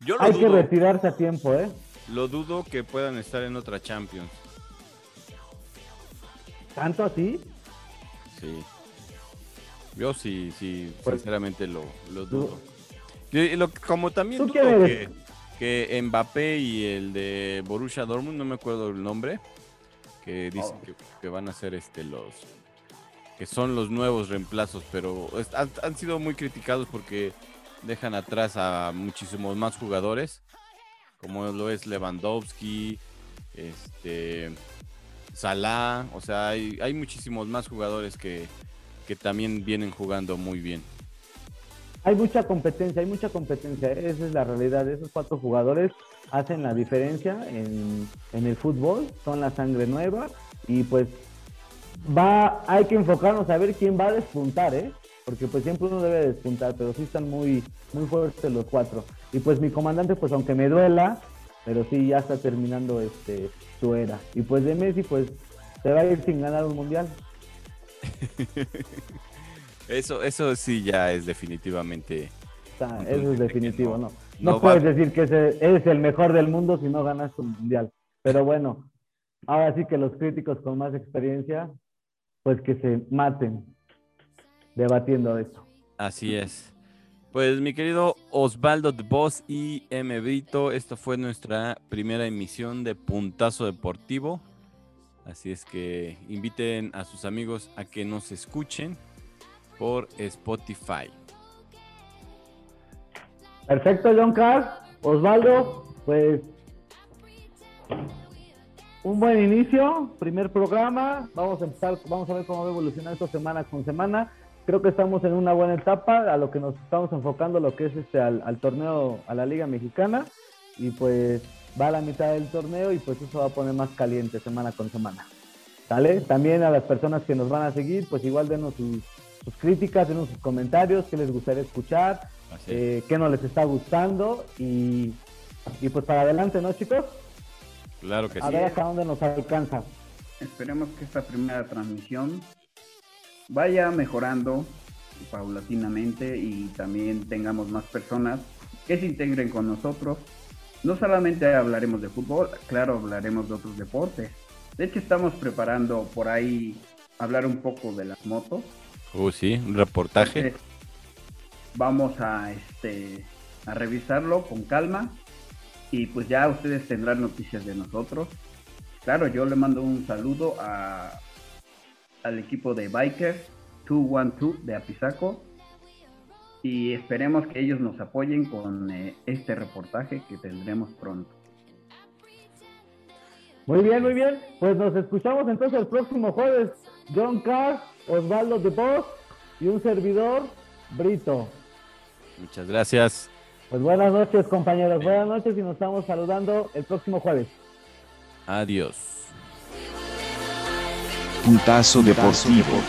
Yo 0.00 0.16
lo 0.16 0.22
hay 0.22 0.32
que 0.32 0.48
retirarse 0.48 1.08
a 1.08 1.16
tiempo, 1.16 1.54
¿eh? 1.54 1.68
Lo 2.08 2.28
dudo 2.28 2.64
que 2.64 2.84
puedan 2.84 3.16
estar 3.18 3.42
en 3.42 3.56
otra 3.56 3.80
Champions. 3.82 4.30
Tanto 6.74 7.04
así. 7.04 7.40
Sí. 8.40 8.62
Yo 9.96 10.12
sí, 10.12 10.52
sí, 10.58 10.92
Pues- 11.02 11.16
sinceramente 11.16 11.66
lo, 11.66 11.84
lo 12.12 12.26
dudo. 12.26 12.58
Y 13.32 13.56
lo- 13.56 13.70
como 13.86 14.10
también 14.10 14.40
¿Tú 14.40 14.46
dudo 14.48 14.84
que, 14.84 15.08
que 15.58 16.00
Mbappé 16.02 16.58
y 16.58 16.84
el 16.84 17.12
de 17.12 17.62
Borussia 17.66 18.04
Dortmund, 18.04 18.36
no 18.36 18.44
me 18.44 18.54
acuerdo 18.56 18.90
el 18.90 19.02
nombre, 19.02 19.40
que 20.24 20.50
dicen 20.50 20.74
Oh. 20.76 20.82
que, 20.82 20.94
que 21.20 21.28
van 21.28 21.48
a 21.48 21.52
ser 21.52 21.74
este 21.74 22.04
los 22.04 22.32
que 23.38 23.44
son 23.46 23.74
los 23.76 23.90
nuevos 23.90 24.30
reemplazos, 24.30 24.82
pero 24.90 25.28
han 25.82 25.96
sido 25.96 26.18
muy 26.18 26.34
criticados 26.34 26.88
porque 26.90 27.34
dejan 27.82 28.14
atrás 28.14 28.56
a 28.56 28.92
muchísimos 28.94 29.56
más 29.58 29.76
jugadores, 29.76 30.40
como 31.26 31.46
lo 31.46 31.70
es 31.70 31.88
Lewandowski, 31.88 33.00
este 33.54 34.52
Salah, 35.34 36.06
o 36.14 36.20
sea, 36.20 36.50
hay, 36.50 36.78
hay 36.80 36.94
muchísimos 36.94 37.48
más 37.48 37.66
jugadores 37.66 38.16
que, 38.16 38.46
que 39.08 39.16
también 39.16 39.64
vienen 39.64 39.90
jugando 39.90 40.36
muy 40.36 40.60
bien. 40.60 40.82
Hay 42.04 42.14
mucha 42.14 42.44
competencia, 42.44 43.02
hay 43.02 43.08
mucha 43.08 43.28
competencia. 43.28 43.90
¿eh? 43.90 44.10
Esa 44.10 44.26
es 44.26 44.32
la 44.32 44.44
realidad. 44.44 44.88
Esos 44.88 45.10
cuatro 45.10 45.36
jugadores 45.36 45.90
hacen 46.30 46.62
la 46.62 46.72
diferencia 46.72 47.44
en, 47.50 48.08
en 48.32 48.46
el 48.46 48.54
fútbol, 48.54 49.08
son 49.24 49.40
la 49.40 49.50
sangre 49.50 49.86
nueva 49.88 50.28
y 50.68 50.84
pues 50.84 51.08
va, 52.16 52.62
hay 52.68 52.84
que 52.84 52.94
enfocarnos 52.94 53.50
a 53.50 53.58
ver 53.58 53.74
quién 53.74 53.98
va 53.98 54.06
a 54.06 54.12
despuntar, 54.12 54.74
¿eh? 54.74 54.92
Porque 55.24 55.48
pues 55.48 55.64
siempre 55.64 55.88
uno 55.88 56.00
debe 56.00 56.28
despuntar, 56.28 56.76
pero 56.76 56.92
sí 56.92 57.02
están 57.02 57.28
muy, 57.28 57.64
muy 57.92 58.06
fuertes 58.06 58.52
los 58.52 58.64
cuatro. 58.66 59.04
Y 59.32 59.38
pues 59.40 59.60
mi 59.60 59.70
comandante, 59.70 60.16
pues 60.16 60.32
aunque 60.32 60.54
me 60.54 60.68
duela, 60.68 61.20
pero 61.64 61.84
sí 61.90 62.06
ya 62.08 62.18
está 62.18 62.36
terminando 62.38 63.00
este 63.00 63.50
su 63.80 63.94
era. 63.94 64.18
Y 64.34 64.42
pues 64.42 64.64
de 64.64 64.74
Messi, 64.74 65.02
pues 65.02 65.30
se 65.82 65.92
va 65.92 66.00
a 66.00 66.06
ir 66.06 66.22
sin 66.24 66.40
ganar 66.40 66.64
un 66.64 66.76
mundial. 66.76 67.08
Eso, 69.88 70.22
eso 70.22 70.54
sí 70.56 70.82
ya 70.82 71.12
es 71.12 71.26
definitivamente. 71.26 72.28
Eso 73.08 73.32
es 73.32 73.38
definitivo, 73.38 73.96
no- 73.96 74.12
¿no? 74.40 74.60
Puedes 74.60 74.84
va- 74.84 74.92
decir 74.92 75.12
que 75.12 75.22
eres 75.22 75.86
el 75.86 75.98
mejor 75.98 76.32
del 76.32 76.48
mundo 76.48 76.78
si 76.78 76.88
no 76.88 77.02
ganas 77.04 77.32
un 77.38 77.52
mundial. 77.52 77.90
Pero 78.22 78.44
bueno, 78.44 78.90
ahora 79.46 79.74
sí 79.74 79.84
que 79.88 79.96
los 79.96 80.12
críticos 80.16 80.60
con 80.60 80.76
más 80.76 80.94
experiencia, 80.94 81.70
pues 82.42 82.60
que 82.60 82.74
se 82.76 83.00
maten 83.10 83.64
debatiendo 84.74 85.38
esto. 85.38 85.66
Así 85.96 86.34
es. 86.36 86.72
Pues 87.36 87.60
mi 87.60 87.74
querido 87.74 88.16
Osvaldo 88.30 88.92
de 88.92 89.02
Boss 89.02 89.44
y 89.46 89.86
M. 89.90 90.20
Brito, 90.20 90.72
esta 90.72 90.96
fue 90.96 91.18
nuestra 91.18 91.76
primera 91.90 92.24
emisión 92.24 92.82
de 92.82 92.94
Puntazo 92.94 93.66
Deportivo. 93.66 94.40
Así 95.26 95.52
es 95.52 95.66
que 95.66 96.16
inviten 96.30 96.90
a 96.94 97.04
sus 97.04 97.26
amigos 97.26 97.70
a 97.76 97.84
que 97.84 98.06
nos 98.06 98.32
escuchen 98.32 98.96
por 99.78 100.08
Spotify. 100.16 101.10
Perfecto, 103.66 104.14
John 104.16 104.32
Carr. 104.32 104.80
Osvaldo, 105.02 105.94
pues 106.06 106.40
un 109.02 109.20
buen 109.20 109.44
inicio, 109.44 110.10
primer 110.18 110.50
programa. 110.50 111.28
Vamos 111.34 111.60
a 111.60 111.66
empezar, 111.66 111.98
vamos 112.08 112.30
a 112.30 112.32
ver 112.32 112.46
cómo 112.46 112.62
va 112.62 112.68
a 112.68 112.70
evolucionar 112.70 113.12
esto 113.12 113.26
semana 113.26 113.62
con 113.62 113.84
semana. 113.84 114.32
Creo 114.66 114.82
que 114.82 114.88
estamos 114.88 115.22
en 115.24 115.32
una 115.32 115.52
buena 115.52 115.74
etapa, 115.74 116.32
a 116.32 116.36
lo 116.36 116.50
que 116.50 116.58
nos 116.58 116.74
estamos 116.74 117.12
enfocando, 117.12 117.60
lo 117.60 117.76
que 117.76 117.86
es 117.86 117.96
este 117.96 118.20
al, 118.20 118.42
al 118.44 118.58
torneo, 118.58 119.20
a 119.28 119.34
la 119.34 119.46
Liga 119.46 119.66
Mexicana. 119.66 120.24
Y 120.76 120.90
pues 120.90 121.40
va 121.80 121.86
a 121.88 121.90
la 121.92 122.00
mitad 122.00 122.32
del 122.32 122.48
torneo 122.48 122.92
y 122.92 122.98
pues 122.98 123.20
eso 123.22 123.38
va 123.38 123.46
a 123.46 123.50
poner 123.50 123.72
más 123.74 123.90
caliente 123.90 124.40
semana 124.40 124.72
con 124.72 124.90
semana. 124.90 125.26
¿Sale? 125.88 126.20
También 126.20 126.64
a 126.64 126.70
las 126.70 126.82
personas 126.82 127.22
que 127.22 127.36
nos 127.36 127.48
van 127.48 127.62
a 127.62 127.70
seguir, 127.70 128.08
pues 128.10 128.24
igual 128.24 128.48
denos 128.48 128.74
sus, 128.74 128.98
sus 129.44 129.54
críticas, 129.54 130.08
denos 130.08 130.28
sus 130.28 130.38
comentarios, 130.38 131.04
qué 131.06 131.16
les 131.16 131.30
gustaría 131.30 131.62
escuchar, 131.62 132.28
eh, 132.66 133.04
qué 133.08 133.18
no 133.18 133.28
les 133.28 133.44
está 133.44 133.62
gustando 133.64 134.44
y, 134.58 135.14
y 135.80 135.88
pues 135.88 136.04
para 136.04 136.22
adelante, 136.22 136.60
¿no, 136.60 136.72
chicos? 136.72 137.04
Claro 138.00 138.28
que 138.28 138.40
A 138.40 138.48
sí. 138.48 138.52
ver 138.52 138.64
hasta 138.64 138.82
dónde 138.82 139.04
nos 139.04 139.22
alcanza. 139.22 139.82
Esperemos 140.40 140.88
que 140.98 141.04
esta 141.04 141.22
primera 141.22 141.64
transmisión 141.66 142.40
vaya 143.48 143.90
mejorando 143.90 144.66
paulatinamente 145.30 146.36
y 146.36 146.70
también 146.76 147.28
tengamos 147.28 147.68
más 147.70 147.84
personas 147.84 148.40
que 148.86 148.98
se 148.98 149.06
integren 149.06 149.48
con 149.48 149.66
nosotros. 149.66 150.18
No 150.82 150.96
solamente 150.96 151.52
hablaremos 151.54 152.00
de 152.00 152.08
fútbol, 152.08 152.50
claro, 152.66 152.98
hablaremos 152.98 153.48
de 153.48 153.54
otros 153.54 153.76
deportes. 153.76 154.30
De 154.76 154.84
hecho, 154.84 154.98
estamos 154.98 155.34
preparando 155.34 156.08
por 156.14 156.28
ahí 156.28 156.80
hablar 157.18 157.46
un 157.46 157.58
poco 157.58 157.92
de 157.92 158.04
las 158.04 158.24
motos. 158.26 158.62
Uh, 159.14 159.30
sí, 159.30 159.54
un 159.54 159.74
reportaje. 159.74 160.38
Entonces, 160.40 160.60
vamos 161.74 162.20
a 162.20 162.52
este 162.52 163.24
a 163.66 163.74
revisarlo 163.74 164.42
con 164.46 164.62
calma 164.62 165.10
y 165.90 166.06
pues 166.06 166.28
ya 166.28 166.48
ustedes 166.48 166.86
tendrán 166.86 167.20
noticias 167.20 167.64
de 167.64 167.74
nosotros. 167.74 168.28
Claro, 169.04 169.28
yo 169.28 169.44
le 169.44 169.56
mando 169.56 169.82
un 169.82 170.06
saludo 170.06 170.54
a, 170.60 171.20
al 172.26 172.38
equipo 172.38 172.74
de 172.74 172.88
Bikers 172.88 173.40
212 173.88 174.62
de 174.64 174.74
Apizaco 174.74 175.42
y 176.62 176.92
esperemos 176.94 177.46
que 177.46 177.60
ellos 177.60 177.78
nos 177.78 177.98
apoyen 178.00 178.46
con 178.46 178.90
eh, 178.90 179.14
este 179.26 179.54
reportaje 179.54 180.22
que 180.28 180.36
tendremos 180.36 180.90
pronto. 180.94 181.30
Muy 183.66 183.82
bien, 183.82 184.02
muy 184.02 184.14
bien. 184.14 184.40
Pues 184.60 184.76
nos 184.76 184.94
escuchamos 184.96 185.48
entonces 185.48 185.78
el 185.78 185.86
próximo 185.86 186.32
jueves. 186.32 186.70
John 187.14 187.40
Carr, 187.40 187.80
Osvaldo 188.08 188.58
de 188.58 188.70
Boss 188.70 189.06
y 189.60 189.68
un 189.68 189.82
servidor, 189.82 190.42
Brito. 190.96 191.48
Muchas 192.38 192.68
gracias. 192.68 193.30
Pues 193.70 193.82
buenas 193.82 194.12
noches, 194.12 194.46
compañeros. 194.46 195.02
Buenas 195.02 195.26
noches 195.26 195.56
y 195.56 195.62
nos 195.62 195.74
estamos 195.74 196.04
saludando 196.06 196.70
el 196.74 196.84
próximo 196.84 197.20
jueves. 197.20 197.48
Adiós. 198.46 199.15
Puntazo 201.46 202.02
deportivo. 202.02 202.82